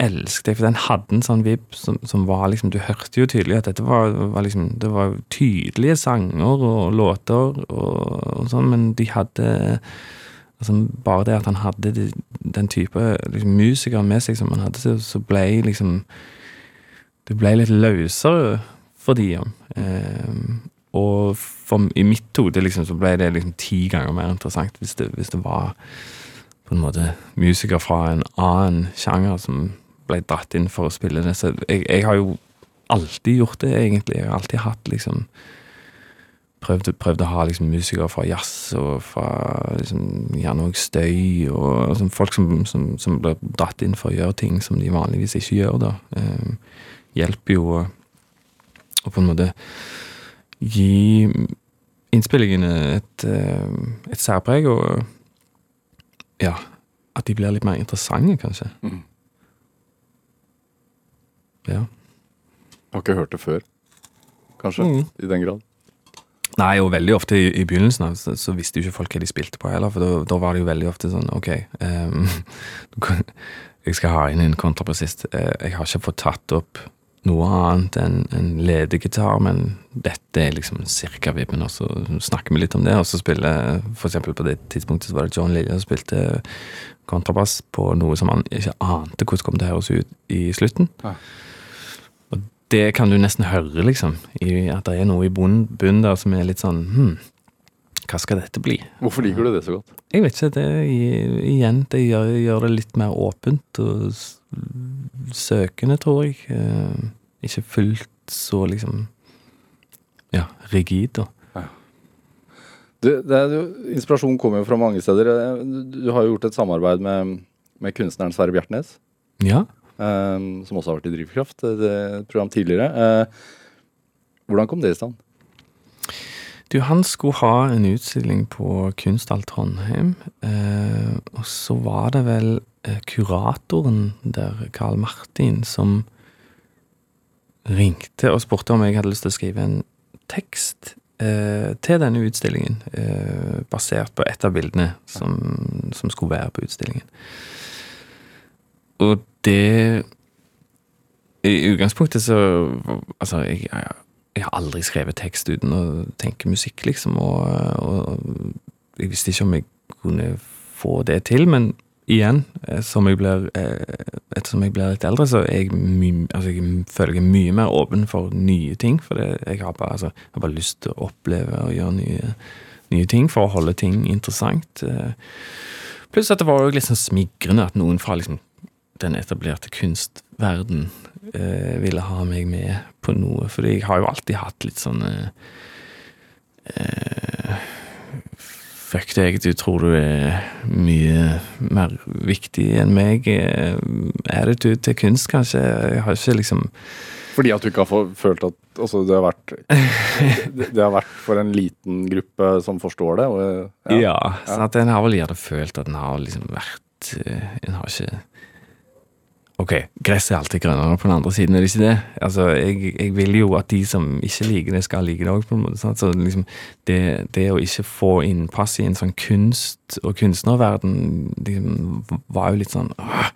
elsket 0.00 0.48
jeg, 0.48 0.56
for 0.58 0.66
den 0.66 0.78
hadde 0.86 1.16
en 1.16 1.24
sånn 1.24 1.44
vibb 1.46 1.76
som, 1.76 1.98
som 2.08 2.24
var 2.26 2.48
liksom 2.50 2.72
Du 2.74 2.80
hørte 2.82 3.20
jo 3.20 3.28
tydelig 3.30 3.60
at 3.60 3.68
dette 3.70 3.84
var, 3.86 4.10
var 4.34 4.42
liksom 4.42 4.78
Det 4.82 4.90
var 4.90 5.18
tydelige 5.30 5.96
sanger 5.96 6.64
og 6.66 6.92
låter 6.96 7.60
og, 7.68 8.00
og 8.40 8.50
sånn, 8.50 8.70
men 8.72 8.92
de 8.98 9.06
hadde 9.12 9.48
altså 10.60 10.88
Bare 11.04 11.24
det 11.24 11.38
at 11.38 11.46
han 11.46 11.60
hadde 11.62 11.92
de, 11.94 12.12
den 12.54 12.68
type 12.68 13.16
liksom, 13.32 13.50
musikere 13.50 14.02
med 14.02 14.20
seg 14.20 14.36
som 14.36 14.52
han 14.52 14.60
hadde, 14.66 14.98
så, 15.00 15.18
ble 15.18 15.60
liksom 15.66 16.04
Det 17.28 17.36
ble 17.40 17.54
litt 17.56 17.72
løsere 17.72 18.58
for 19.04 19.16
de. 19.16 19.38
Eh, 19.76 20.34
og 20.94 21.36
for, 21.36 21.88
i 21.96 22.02
mitt 22.06 22.38
hode 22.38 22.60
liksom, 22.60 22.84
så 22.88 22.94
ble 22.94 23.16
det 23.20 23.32
liksom 23.34 23.54
ti 23.58 23.88
ganger 23.92 24.12
mer 24.12 24.30
interessant 24.30 24.76
hvis 24.78 24.94
det, 25.00 25.10
hvis 25.16 25.32
det 25.32 25.40
var 25.44 25.74
på 26.64 26.74
en 26.74 26.80
måte 26.80 27.10
musikere 27.36 27.80
fra 27.80 28.12
en 28.12 28.22
annen 28.40 28.86
sjanger 28.96 29.36
som 29.40 29.72
ble 30.08 30.20
dratt 30.24 30.54
inn 30.56 30.70
for 30.72 30.88
å 30.88 30.94
spille 30.94 31.24
det. 31.24 31.34
Så 31.36 31.52
jeg, 31.68 31.84
jeg 31.88 32.04
har 32.06 32.16
jo 32.20 32.36
alltid 32.92 33.40
gjort 33.40 33.60
det, 33.64 33.72
egentlig. 33.76 34.20
Jeg 34.20 34.28
har 34.28 34.38
alltid 34.38 34.64
hatt 34.64 34.92
liksom 34.92 35.24
Prøvd, 36.64 36.94
prøvde, 36.96 37.26
å 37.26 37.32
ha 37.34 37.44
liksom 37.44 37.68
musikere 37.68 38.08
fra 38.08 38.22
jazz 38.24 38.72
og 38.78 39.02
fra 39.04 39.26
liksom, 39.76 40.04
gjerne 40.40 40.64
òg 40.64 40.78
støy, 40.80 41.50
og 41.52 41.90
altså, 41.90 42.06
folk 42.14 42.32
som, 42.36 42.64
som, 42.68 42.86
som 42.98 43.18
blir 43.20 43.36
dratt 43.58 43.84
inn 43.84 43.96
for 43.98 44.08
å 44.08 44.16
gjøre 44.16 44.36
ting 44.40 44.62
som 44.64 44.78
de 44.80 44.92
vanligvis 44.94 45.36
ikke 45.36 45.58
gjør, 45.58 45.76
da. 45.82 45.90
Eh, 46.16 46.78
hjelper 47.20 47.58
jo 47.58 47.66
å, 47.68 47.82
å 49.04 49.12
på 49.12 49.20
en 49.20 49.28
måte 49.28 49.50
gi 50.64 51.28
innspillingene 52.14 52.72
et, 52.94 53.26
eh, 53.28 53.68
et 54.14 54.22
særpreg, 54.22 54.70
og 54.70 55.04
ja, 56.40 56.54
at 57.14 57.28
de 57.28 57.36
blir 57.36 57.52
litt 57.54 57.66
mer 57.68 57.76
interessante, 57.78 58.38
kanskje. 58.40 58.70
Mm. 58.86 59.02
Ja. 61.68 61.84
Har 62.92 63.04
ikke 63.04 63.20
hørt 63.20 63.32
det 63.32 63.40
før, 63.40 63.60
kanskje, 64.60 64.88
Mm. 64.88 65.06
i 65.22 65.26
den 65.26 65.44
grad. 65.44 65.62
Nei, 66.60 66.76
og 66.78 66.92
veldig 66.94 67.14
ofte 67.16 67.34
i, 67.38 67.48
i 67.60 67.64
begynnelsen 67.66 68.04
av, 68.06 68.14
så, 68.20 68.36
så 68.38 68.54
visste 68.54 68.78
jo 68.78 68.86
ikke 68.86 68.98
folk 69.00 69.14
hva 69.16 69.22
de 69.24 69.30
spilte 69.30 69.58
på 69.58 69.70
heller, 69.72 69.90
for 69.90 70.24
da- 70.30 70.38
var 70.38 70.54
det 70.54 70.62
jo 70.62 70.68
veldig 70.70 70.86
ofte 70.90 71.10
sånn 71.10 71.26
Ok, 71.34 71.48
um, 71.88 72.28
jeg 73.84 73.98
skal 73.98 74.14
ha 74.14 74.26
inn 74.32 74.40
en 74.44 74.54
kontrabassist. 74.56 75.26
Eh, 75.34 75.50
jeg 75.66 75.74
har 75.76 75.88
ikke 75.88 76.04
fått 76.06 76.22
tatt 76.22 76.54
opp 76.56 76.78
noe 77.24 77.46
annet 77.48 77.96
enn 77.96 78.16
en 78.36 78.48
ledegitar, 78.68 79.38
men 79.40 79.78
dette 79.96 80.42
er 80.42 80.52
liksom 80.56 80.82
cirka 80.88 81.32
vibben, 81.36 81.62
og 81.64 81.70
så 81.72 81.86
snakker 82.20 82.52
vi 82.52 82.60
litt 82.62 82.76
om 82.76 82.84
det, 82.84 82.94
og 83.00 83.06
så 83.08 83.16
spiller 83.20 83.78
For 83.96 84.10
eksempel 84.10 84.36
på 84.36 84.44
det 84.44 84.58
tidspunktet 84.72 85.08
så 85.08 85.16
var 85.16 85.28
det 85.30 85.36
John 85.38 85.54
Lilje 85.56 85.72
som 85.78 85.84
spilte 85.86 86.20
kontrabass 87.08 87.58
på 87.72 87.90
noe 88.00 88.16
som 88.16 88.28
han 88.32 88.44
ikke 88.52 88.76
ante 88.84 89.24
hvordan 89.28 89.44
kom 89.48 89.56
til 89.60 89.68
å 89.68 89.72
høres 89.74 89.90
ut 89.92 90.12
i 90.32 90.42
slutten. 90.56 90.88
Ja. 91.04 91.14
Det 92.72 92.94
kan 92.96 93.10
du 93.12 93.18
nesten 93.20 93.44
høre, 93.44 93.84
liksom, 93.84 94.16
i 94.40 94.68
at 94.72 94.86
det 94.88 94.96
er 95.00 95.08
noe 95.08 95.26
i 95.26 95.32
bunnen 95.32 96.02
der 96.02 96.16
som 96.16 96.32
er 96.34 96.46
litt 96.48 96.62
sånn 96.62 96.80
Hm, 96.94 97.12
hva 98.08 98.18
skal 98.20 98.40
dette 98.40 98.60
bli? 98.60 98.78
Hvorfor 99.00 99.24
liker 99.24 99.46
du 99.46 99.52
det 99.54 99.64
så 99.66 99.78
godt? 99.78 99.92
Jeg 100.12 100.24
vet 100.24 100.36
ikke. 100.36 100.50
det 100.56 100.66
Igjen, 101.44 101.84
det 101.92 102.02
gjør, 102.04 102.32
gjør 102.40 102.66
det 102.66 102.72
litt 102.74 102.98
mer 103.00 103.14
åpent 103.16 103.80
og 103.82 104.12
søkende, 105.34 105.96
tror 106.00 106.24
jeg. 106.26 106.36
Eh, 106.52 107.08
ikke 107.48 107.64
fullt 107.76 108.10
så 108.32 108.64
liksom 108.70 109.06
Ja, 110.34 110.48
rigid, 110.72 111.18
og 111.22 111.30
Du, 113.04 113.10
jo, 113.20 113.64
inspirasjon 113.92 114.38
kommer 114.40 114.62
jo 114.62 114.64
fra 114.64 114.78
mange 114.80 115.00
steder. 115.04 115.28
Eh, 115.28 115.64
Du, 115.64 115.80
du 116.06 116.12
har 116.12 116.24
jo 116.24 116.34
gjort 116.34 116.46
et 116.48 116.56
samarbeid 116.56 117.02
med, 117.04 117.34
med 117.80 117.94
kunstneren 117.96 118.32
Sverre 118.32 118.52
Bjertnæs, 118.54 118.98
Ja. 119.44 119.64
Eh, 119.98 120.48
som 120.68 120.80
også 120.80 120.92
har 120.92 121.00
vært 121.00 121.10
i 121.10 121.14
Drivkraft, 121.16 121.66
eh, 121.66 121.84
et 122.20 122.30
program 122.30 122.52
tidligere. 122.52 122.88
Eh, 122.94 123.44
hvordan 124.48 124.68
kom 124.70 124.82
det 124.84 124.94
i 124.94 124.98
stand? 124.98 125.20
Du, 126.72 126.80
han 126.80 127.04
skulle 127.04 127.38
ha 127.38 127.68
en 127.70 127.84
utstilling 127.86 128.46
på 128.50 128.90
Kunsthall 128.98 129.44
Trondheim, 129.46 130.14
eh, 130.42 131.14
og 131.36 131.46
så 131.46 131.76
var 131.78 132.10
det 132.16 132.24
vel 132.26 132.48
eh, 132.88 132.98
kuratoren 133.06 134.14
der, 134.24 134.66
Carl 134.72 134.98
Martin, 134.98 135.62
som 135.62 136.02
ringte 137.68 138.32
og 138.32 138.42
spurte 138.42 138.74
om 138.74 138.82
jeg 138.84 138.96
hadde 138.98 139.12
lyst 139.12 139.24
til 139.24 139.32
å 139.32 139.36
skrive 139.36 139.62
en 139.64 139.76
tekst 140.32 140.96
eh, 141.22 141.76
til 141.84 142.00
denne 142.02 142.24
utstillingen, 142.26 142.80
eh, 142.92 143.60
basert 143.70 144.14
på 144.16 144.26
et 144.28 144.44
av 144.44 144.56
bildene 144.56 144.90
som, 145.06 145.38
som 145.94 146.12
skulle 146.12 146.34
være 146.34 146.56
på 146.56 146.66
utstillingen. 146.66 147.06
Og 149.04 149.22
det 149.44 150.04
I 151.44 151.54
utgangspunktet 151.68 152.22
så 152.22 152.38
Altså, 153.20 153.42
jeg, 153.44 153.68
jeg 154.36 154.44
har 154.44 154.56
aldri 154.56 154.82
skrevet 154.82 155.16
tekst 155.20 155.48
uten 155.48 155.72
å 155.72 155.82
tenke 156.18 156.50
musikk, 156.50 156.86
liksom. 156.86 157.18
Og, 157.20 157.46
og 157.78 158.98
jeg 158.98 159.10
visste 159.12 159.30
ikke 159.30 159.46
om 159.46 159.54
jeg 159.54 159.66
kunne 160.02 160.34
få 160.74 161.02
det 161.06 161.22
til, 161.30 161.46
men 161.48 161.72
igjen, 162.10 162.42
som 162.84 163.06
jeg 163.08 163.16
blir, 163.16 163.48
eh, 163.56 164.10
ettersom 164.36 164.62
jeg 164.62 164.74
blir 164.74 164.92
litt 164.92 165.04
eldre, 165.04 165.26
så 165.26 165.40
er 165.44 165.62
jeg, 165.64 165.72
my, 165.72 166.26
altså 166.34 166.50
jeg 166.50 166.84
føler 166.90 167.14
jeg 167.14 167.22
er 167.22 167.30
mye 167.30 167.52
mer 167.52 167.72
åpen 167.72 168.06
for 168.10 168.34
nye 168.34 168.74
ting. 168.74 168.98
For 169.02 169.14
det, 169.14 169.38
jeg, 169.46 169.62
har 169.62 169.72
bare, 169.72 169.92
altså, 169.92 170.06
jeg 170.06 170.34
har 170.34 170.44
bare 170.44 170.58
lyst 170.58 170.82
til 170.82 170.92
å 170.92 171.08
oppleve 171.08 171.62
og 171.64 171.72
gjøre 171.74 171.96
nye, 172.00 172.34
nye 172.92 173.06
ting 173.06 173.30
for 173.32 173.46
å 173.46 173.54
holde 173.54 173.76
ting 173.80 174.04
interessant. 174.10 174.84
Eh, 174.84 175.14
Pluss 176.14 176.30
at 176.30 176.38
det 176.38 176.46
var 176.46 176.62
jo 176.62 176.74
litt 176.74 176.86
sånn 176.86 176.98
smigrende 176.98 177.64
at 177.66 177.74
noen 177.74 177.96
fra 177.98 178.14
liksom, 178.14 178.36
den 179.02 179.16
etablerte 179.18 179.70
kunstverden 179.74 180.88
eh, 181.34 181.78
ville 181.82 182.04
ha 182.04 182.24
meg 182.28 182.48
med 182.50 182.76
på 183.04 183.14
noe. 183.16 183.48
Fordi 183.52 183.78
jeg 183.78 183.86
har 183.88 184.02
jo 184.02 184.10
alltid 184.10 184.40
hatt 184.40 184.66
litt 184.66 184.82
sånn 184.82 185.02
eh, 185.08 185.30
eh, 186.74 187.72
Fuck 188.94 189.10
deg, 189.16 189.40
du 189.42 189.50
tror 189.58 189.82
du 189.82 189.96
er 189.98 190.44
mye 190.70 191.40
mer 191.58 191.96
viktig 192.06 192.68
enn 192.78 192.92
meg. 192.94 193.26
Er 193.26 194.46
det 194.46 194.60
du 194.62 194.76
til 194.78 194.94
kunst, 194.94 195.26
kanskje. 195.32 195.58
Jeg 195.96 196.04
har 196.06 196.14
ikke 196.14 196.36
liksom 196.38 196.60
Fordi 197.34 197.50
at 197.50 197.64
du 197.64 197.72
ikke 197.72 197.88
har 197.88 198.12
følt 198.14 198.46
at 198.46 198.78
altså, 198.78 199.02
det, 199.02 199.16
har 199.16 199.24
vært, 199.24 199.56
det, 200.60 200.78
har 200.78 200.94
vært 200.94 201.10
for 201.24 201.42
en 201.42 201.50
liten 201.56 202.04
gruppe 202.12 202.52
som 202.62 202.78
forstår 202.82 203.18
det? 203.18 203.26
Og, 203.34 203.98
Ja, 203.98 204.14
så 204.46 204.60
at 204.68 204.78
en 204.78 204.94
har 204.94 205.02
vel 205.08 205.18
gjerne 205.18 205.38
følt 205.42 205.82
at 205.82 205.90
en 205.90 205.98
har 205.98 206.22
liksom 206.22 206.46
vært 206.54 207.10
eh, 207.24 207.58
En 207.66 207.80
har 207.80 207.90
ikke 207.90 208.22
Ok, 209.58 209.72
gresset 210.02 210.32
er 210.34 210.40
alltid 210.40 210.60
grønnere 210.64 210.96
på 210.98 211.06
den 211.06 211.14
andre 211.14 211.30
siden, 211.32 211.54
er 211.54 211.62
det 211.62 211.68
ikke 211.70 211.84
det? 211.84 211.98
Altså, 212.26 212.48
jeg, 212.48 212.94
jeg 213.00 213.16
vil 213.16 213.36
jo 213.38 213.52
at 213.54 213.68
de 213.70 213.84
som 213.86 214.16
ikke 214.22 214.48
liker 214.48 214.74
det, 214.74 214.80
skal 214.84 215.04
like 215.06 215.22
det 215.22 215.30
òg, 215.30 215.44
på 215.46 215.54
en 215.54 215.62
måte. 215.62 215.78
Sant? 215.78 216.00
Så 216.00 216.10
liksom, 216.10 216.42
det, 216.90 217.28
det 217.36 217.44
å 217.52 217.60
ikke 217.62 217.84
få 217.86 218.10
innpass 218.26 218.80
i 218.82 218.88
en 218.88 218.98
sånn 218.98 219.14
kunst- 219.14 220.00
og 220.02 220.16
kunstnerverden 220.18 220.96
liksom, 221.46 222.02
var 222.34 222.50
jo 222.50 222.60
litt 222.64 222.74
sånn 222.74 222.90
åh, 222.98 223.30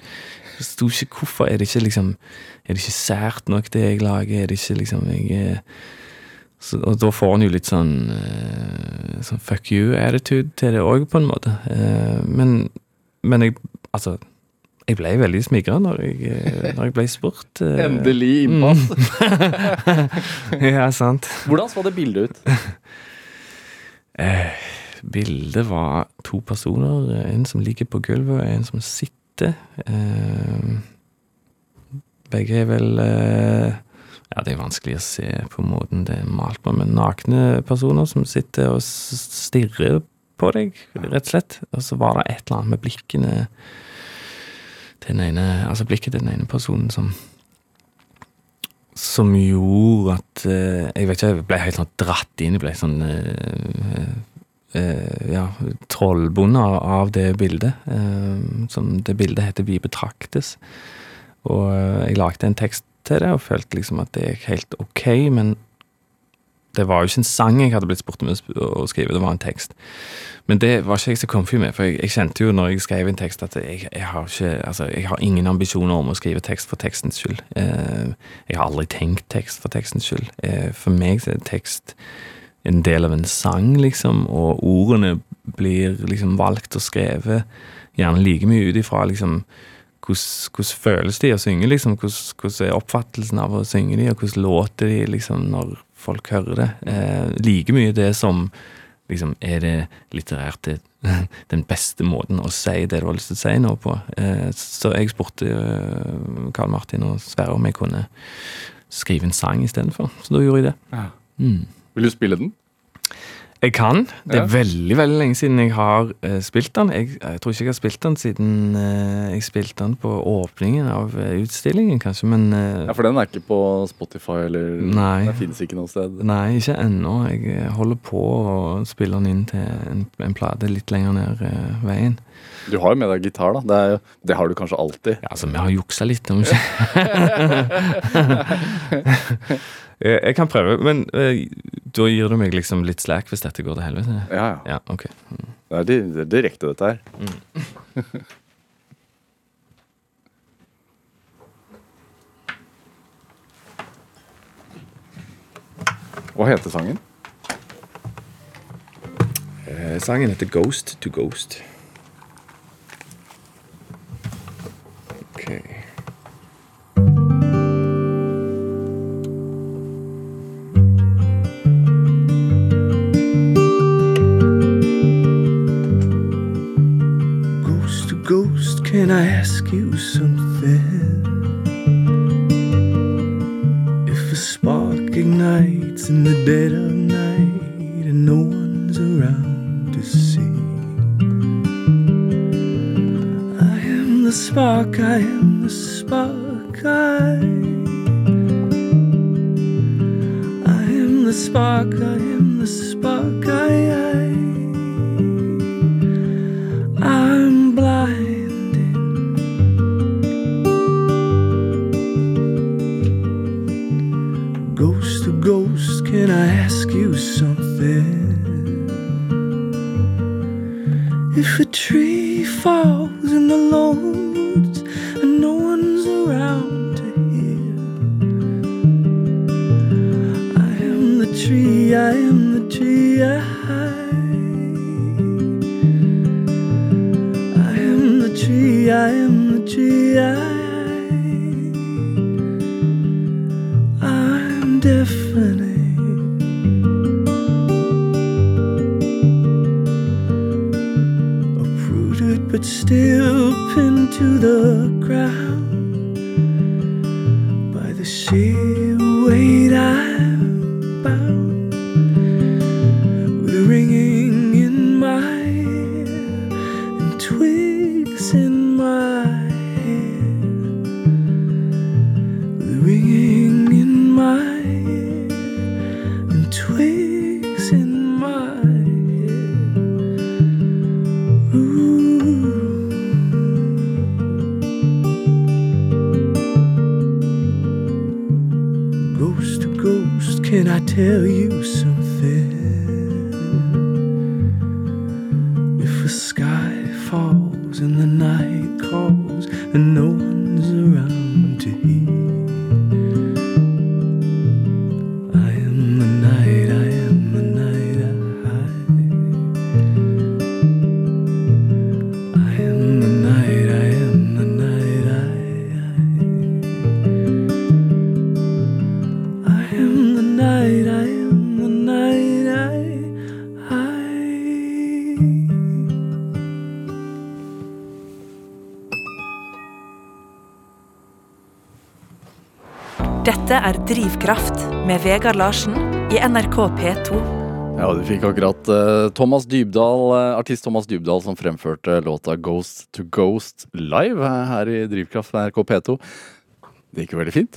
Jeg 0.58 0.64
forsto 0.64 0.88
ikke 0.90 1.20
hvorfor. 1.20 1.46
Er 1.46 1.60
det 1.60 1.68
ikke 1.68 1.84
liksom 1.86 2.10
Er 2.66 2.74
det 2.74 2.82
ikke 2.82 2.96
sært 2.98 3.48
nok, 3.48 3.70
det 3.72 3.84
jeg 3.84 4.02
lager? 4.02 4.42
Er 4.42 4.50
det 4.50 4.58
ikke 4.58 4.80
liksom 4.80 5.06
jeg 5.14 5.38
er 5.38 5.62
så, 6.58 6.80
og 6.82 6.96
da 6.98 7.12
får 7.14 7.30
han 7.36 7.44
jo 7.46 7.52
litt 7.54 7.68
sånn, 7.70 7.92
eh, 8.10 9.20
sånn 9.22 9.38
fuck 9.38 9.70
you-attitude 9.70 10.50
til 10.58 10.74
det 10.74 10.82
òg, 10.82 11.04
på 11.06 11.20
en 11.20 11.28
måte. 11.30 11.52
Eh, 11.70 12.24
men, 12.26 12.64
men 13.22 13.46
jeg 13.46 13.54
Altså, 13.94 14.18
jeg 14.88 14.96
ble 14.96 15.10
veldig 15.20 15.40
smigra 15.44 15.76
når, 15.84 15.98
eh, 16.00 16.68
når 16.74 16.88
jeg 16.88 16.94
ble 16.96 17.04
spurt. 17.12 17.60
eh. 17.60 17.84
Endelig 17.84 18.30
innpass. 18.46 18.86
ja, 20.64 20.86
sant. 20.96 21.28
Hvordan 21.46 21.68
så 21.72 21.84
det 21.86 21.94
bildet 21.98 22.30
ut? 22.30 22.42
Eh, 24.18 24.50
bildet 25.14 25.62
var 25.68 26.08
to 26.26 26.40
personer. 26.42 27.04
En 27.30 27.44
som 27.46 27.60
ligger 27.62 27.86
på 27.86 28.00
gulvet, 28.02 28.40
og 28.40 28.48
en 28.50 28.64
som 28.66 28.80
sitter. 28.82 29.52
Eh, 29.86 30.72
begge 32.34 32.56
er 32.64 32.66
vel 32.66 32.98
eh, 32.98 33.76
Ja, 34.34 34.42
det 34.42 34.56
er 34.56 34.58
vanskelig 34.58 34.96
å 34.98 35.04
se 35.06 35.28
på 35.54 35.62
måten 35.62 36.02
det 36.08 36.18
er 36.18 36.26
malt 36.34 36.58
på, 36.66 36.74
men 36.74 36.90
nakne 36.98 37.62
personer 37.68 38.10
som 38.10 38.26
sitter 38.26 38.74
og 38.74 38.82
stirrer 38.82 40.00
på 40.38 40.50
deg, 40.56 40.74
rett 40.98 41.22
og 41.22 41.30
slett. 41.30 41.60
Og 41.70 41.86
så 41.86 41.96
var 42.02 42.18
det 42.18 42.26
et 42.34 42.42
eller 42.48 42.58
annet 42.58 42.74
med 42.74 42.82
blikkene 42.82 43.36
den 45.08 45.24
ene 45.24 45.44
Altså 45.68 45.86
blikket 45.88 46.14
til 46.14 46.22
den 46.22 46.32
ene 46.32 46.48
personen 46.48 46.90
som 46.94 47.12
som 48.98 49.30
gjorde 49.36 50.16
at 50.18 50.44
eh, 50.50 50.88
Jeg 50.90 51.08
vet 51.08 51.20
ikke, 51.20 51.30
jeg 51.30 51.46
ble 51.46 51.60
helt 51.62 51.78
sånn 51.78 51.92
dratt 52.02 52.42
inn. 52.42 52.56
Jeg 52.56 52.64
ble 52.64 52.74
sånn 52.78 52.96
eh, 53.06 54.08
eh, 54.78 55.28
Ja, 55.34 55.44
trollbonde 55.92 56.64
av, 56.64 57.12
det 57.14 57.30
bildet. 57.38 57.86
Som 58.72 58.96
det 59.06 59.16
bildet 59.20 59.44
heter 59.44 59.68
'Vi 59.68 59.78
betraktes'. 59.86 60.56
Og 61.46 61.70
jeg 62.08 62.18
lagde 62.18 62.46
en 62.46 62.58
tekst 62.58 62.84
til 63.06 63.22
det, 63.22 63.30
og 63.30 63.40
følte 63.40 63.78
liksom 63.78 64.00
at 64.02 64.10
det 64.12 64.26
gikk 64.26 64.48
helt 64.50 64.74
ok, 64.82 65.04
men 65.32 65.54
det 66.78 66.86
var 66.88 67.02
jo 67.02 67.10
ikke 67.10 67.22
en 67.24 67.26
sang 67.26 67.60
jeg 67.60 67.74
hadde 67.74 67.88
blitt 67.90 68.02
spurt 68.02 68.22
om 68.22 68.30
å 68.30 68.86
skrive, 68.90 69.14
det 69.14 69.22
var 69.22 69.34
en 69.34 69.42
tekst. 69.42 69.74
Men 70.48 70.60
det 70.62 70.86
var 70.86 70.96
ikke 70.96 71.12
jeg 71.12 71.20
så 71.20 71.28
comfy 71.28 71.58
med, 71.60 71.74
for 71.76 71.84
jeg, 71.84 71.98
jeg 72.00 72.14
kjente 72.14 72.44
jo 72.44 72.54
når 72.56 72.70
jeg 72.72 72.84
skrev 72.86 73.10
en 73.10 73.18
tekst 73.20 73.42
at 73.44 73.56
jeg, 73.58 73.82
jeg, 73.90 74.04
har 74.12 74.30
ikke, 74.30 74.52
altså, 74.64 74.86
jeg 74.94 75.08
har 75.10 75.20
ingen 75.20 75.50
ambisjoner 75.50 76.00
om 76.00 76.08
å 76.08 76.16
skrive 76.16 76.40
tekst 76.44 76.70
for 76.70 76.80
tekstens 76.80 77.20
skyld. 77.20 77.42
Eh, 77.60 78.14
jeg 78.48 78.56
har 78.56 78.70
aldri 78.70 78.86
tenkt 78.94 79.26
tekst 79.34 79.60
for 79.60 79.74
tekstens 79.74 80.08
skyld. 80.08 80.30
Eh, 80.48 80.70
for 80.72 80.94
meg 80.94 81.20
er 81.28 81.42
tekst 81.44 81.96
en 82.68 82.80
del 82.86 83.04
av 83.04 83.12
en 83.12 83.26
sang, 83.28 83.74
liksom, 83.76 84.24
og 84.32 84.62
ordene 84.64 85.18
blir 85.58 85.98
liksom 86.08 86.38
valgt 86.40 86.76
og 86.76 86.84
skrevet 86.84 87.44
gjerne 87.98 88.22
like 88.24 88.48
mye 88.48 88.70
ut 88.70 88.78
ifra 88.78 89.04
liksom 89.08 89.42
hvordan, 90.08 90.68
føles 90.80 91.20
de 91.20 91.34
å 91.34 91.40
synge, 91.40 91.68
liksom? 91.68 91.98
Hvordan 92.00 92.64
er 92.64 92.76
oppfattelsen 92.76 93.40
av 93.42 93.52
å 93.52 93.64
synge 93.68 93.98
de, 94.00 94.08
og 94.08 94.22
hvordan 94.22 94.44
låter 94.46 94.88
de 94.88 95.02
liksom 95.12 95.50
når 95.52 95.76
folk 95.98 96.30
hører 96.32 96.58
det? 96.58 96.68
Eh, 96.90 97.30
like 97.44 97.74
mye 97.74 97.94
det 97.96 98.12
som 98.16 98.46
liksom, 99.08 99.34
er 99.40 99.62
det 99.64 99.74
litterært 100.14 100.60
det, 100.68 100.78
den 101.52 101.64
beste 101.68 102.06
måten 102.06 102.40
å 102.42 102.50
si 102.52 102.86
det 102.86 103.02
du 103.02 103.08
har 103.08 103.16
lyst 103.16 103.32
til 103.32 103.38
å 103.38 103.42
si 103.42 103.56
nå 103.64 103.74
på? 103.82 103.96
Eh, 104.20 104.48
så 104.56 104.94
jeg 104.94 105.12
spurte 105.12 105.48
eh, 105.48 106.50
Karl 106.56 106.72
Martin 106.72 107.06
og 107.08 107.20
Sverre 107.24 107.56
om 107.56 107.68
jeg 107.68 107.78
kunne 107.78 108.06
skrive 108.92 109.28
en 109.28 109.36
sang 109.36 109.60
istedenfor, 109.64 110.08
så 110.24 110.38
da 110.38 110.40
gjorde 110.40 110.62
jeg 110.62 110.70
det. 110.70 111.04
Mm. 111.42 111.60
Vil 111.98 112.06
du 112.06 112.12
spille 112.14 112.38
den? 112.40 112.54
Jeg 113.62 113.72
kan. 113.74 114.06
Det 114.22 114.34
er 114.36 114.44
Ja. 114.44 114.46
veldig 114.46 114.96
veldig 114.96 115.18
lenge 115.18 115.34
siden 115.34 115.58
jeg 115.58 115.72
har 115.74 116.12
uh, 116.22 116.40
spilt 116.40 116.72
den. 116.76 116.90
Jeg, 116.94 117.08
jeg 117.18 117.40
tror 117.42 117.50
ikke 117.52 117.64
jeg 117.64 117.68
har 117.72 117.78
spilt 117.78 118.00
den 118.04 118.16
siden 118.16 118.76
uh, 118.76 119.32
jeg 119.34 119.42
spilte 119.42 119.82
den 119.82 119.96
på 119.98 120.08
åpningen 120.30 120.86
av 120.86 121.16
eh, 121.18 121.42
utstillingen, 121.42 121.98
kanskje, 121.98 122.26
men 122.30 122.52
uh, 122.54 122.86
Ja, 122.86 122.92
For 122.94 123.02
den 123.02 123.16
er 123.18 123.26
ikke 123.26 123.42
på 123.48 123.58
Spotify, 123.90 124.46
eller 124.46 124.78
Nei. 124.78 125.24
Den 125.26 125.34
finnes 125.40 125.58
ikke 125.64 125.74
noe 125.74 125.88
sted. 125.90 126.22
Nei, 126.22 126.54
ikke 126.60 126.76
ennå. 126.78 127.26
Jeg 127.34 127.66
holder 127.74 127.98
på 128.06 128.22
å 128.22 128.86
spille 128.86 129.18
den 129.18 129.26
inn 129.32 129.42
til 129.50 129.66
en, 129.90 130.06
en 130.22 130.34
plate 130.38 130.70
litt 130.70 130.86
lenger 130.94 131.12
ned 131.18 131.42
veien. 131.82 132.14
Du 132.70 132.78
har 132.78 132.94
jo 132.94 132.98
med 133.00 133.08
deg 133.10 133.22
gitar, 133.26 133.52
da. 133.56 133.60
Det, 133.66 133.78
jo, 133.90 133.98
det 134.28 134.34
har 134.38 134.46
du 134.48 134.54
kanskje 134.54 134.78
alltid. 134.78 135.16
Ja, 135.24 135.28
altså, 135.34 135.46
vi 135.50 135.58
har 135.58 135.70
juksa 135.72 136.04
litt, 136.06 136.30
om 136.30 136.42
ikke 136.44 136.54
Jeg 139.98 140.34
kan 140.38 140.46
prøve, 140.46 140.78
men 140.84 141.06
da 141.98 142.06
gir 142.10 142.30
du 142.30 142.36
meg 142.40 142.54
liksom 142.54 142.84
litt 142.86 143.02
slack 143.04 143.30
hvis 143.32 143.42
dette 143.44 143.64
går 143.66 143.78
til 143.80 143.86
helvete. 143.88 144.18
Ja, 144.30 144.44
ja. 144.52 144.58
Ja, 144.76 144.78
ok. 144.94 145.06
Det 145.68 145.80
er, 145.82 145.88
di- 145.88 146.02
det 146.14 146.24
er 146.26 146.30
direkte, 146.36 146.70
dette 146.72 146.92
her. 146.94 148.28
Hva 156.36 156.46
heter 156.52 156.70
sangen? 156.70 156.98
Eh, 159.68 159.98
sangen 160.02 160.30
heter 160.30 160.46
Ghost 160.54 160.96
to 161.02 161.10
Ghost. 161.10 161.58
Ok. 165.34 165.50
Dead 186.48 186.87
I'm 244.78 244.82
deafening. 244.82 245.98
Uprooted 251.60 252.48
but 252.48 252.64
still 252.64 253.52
pinned 253.74 254.12
to 254.12 254.38
the 254.38 254.88
ground 255.04 255.67
Drivkraft 334.28 334.84
med 334.84 335.00
Vegard 335.00 335.36
Larsen 335.40 335.72
i 336.12 336.18
NRK 336.20 336.56
P2. 336.76 337.20
Ja, 337.78 337.86
du 337.96 338.02
fikk 338.04 338.26
akkurat 338.28 338.68
eh, 338.68 339.06
Thomas 339.16 339.46
Dybdahl, 339.48 340.02
eh, 340.18 340.34
artist 340.36 340.66
Thomas 340.66 340.84
Dybdahl 340.84 341.22
som 341.24 341.32
fremførte 341.32 341.94
låta 342.04 342.34
Ghost 342.36 342.90
to 342.92 343.06
Ghost 343.08 343.64
live 343.72 344.20
her 344.50 344.68
i 344.68 344.82
Drivkraft 344.92 345.32
med 345.32 345.48
NRK 345.48 345.64
P2. 345.70 345.96
Det 346.92 347.06
gikk 347.06 347.16
jo 347.16 347.22
veldig 347.22 347.34
fint. 347.38 347.56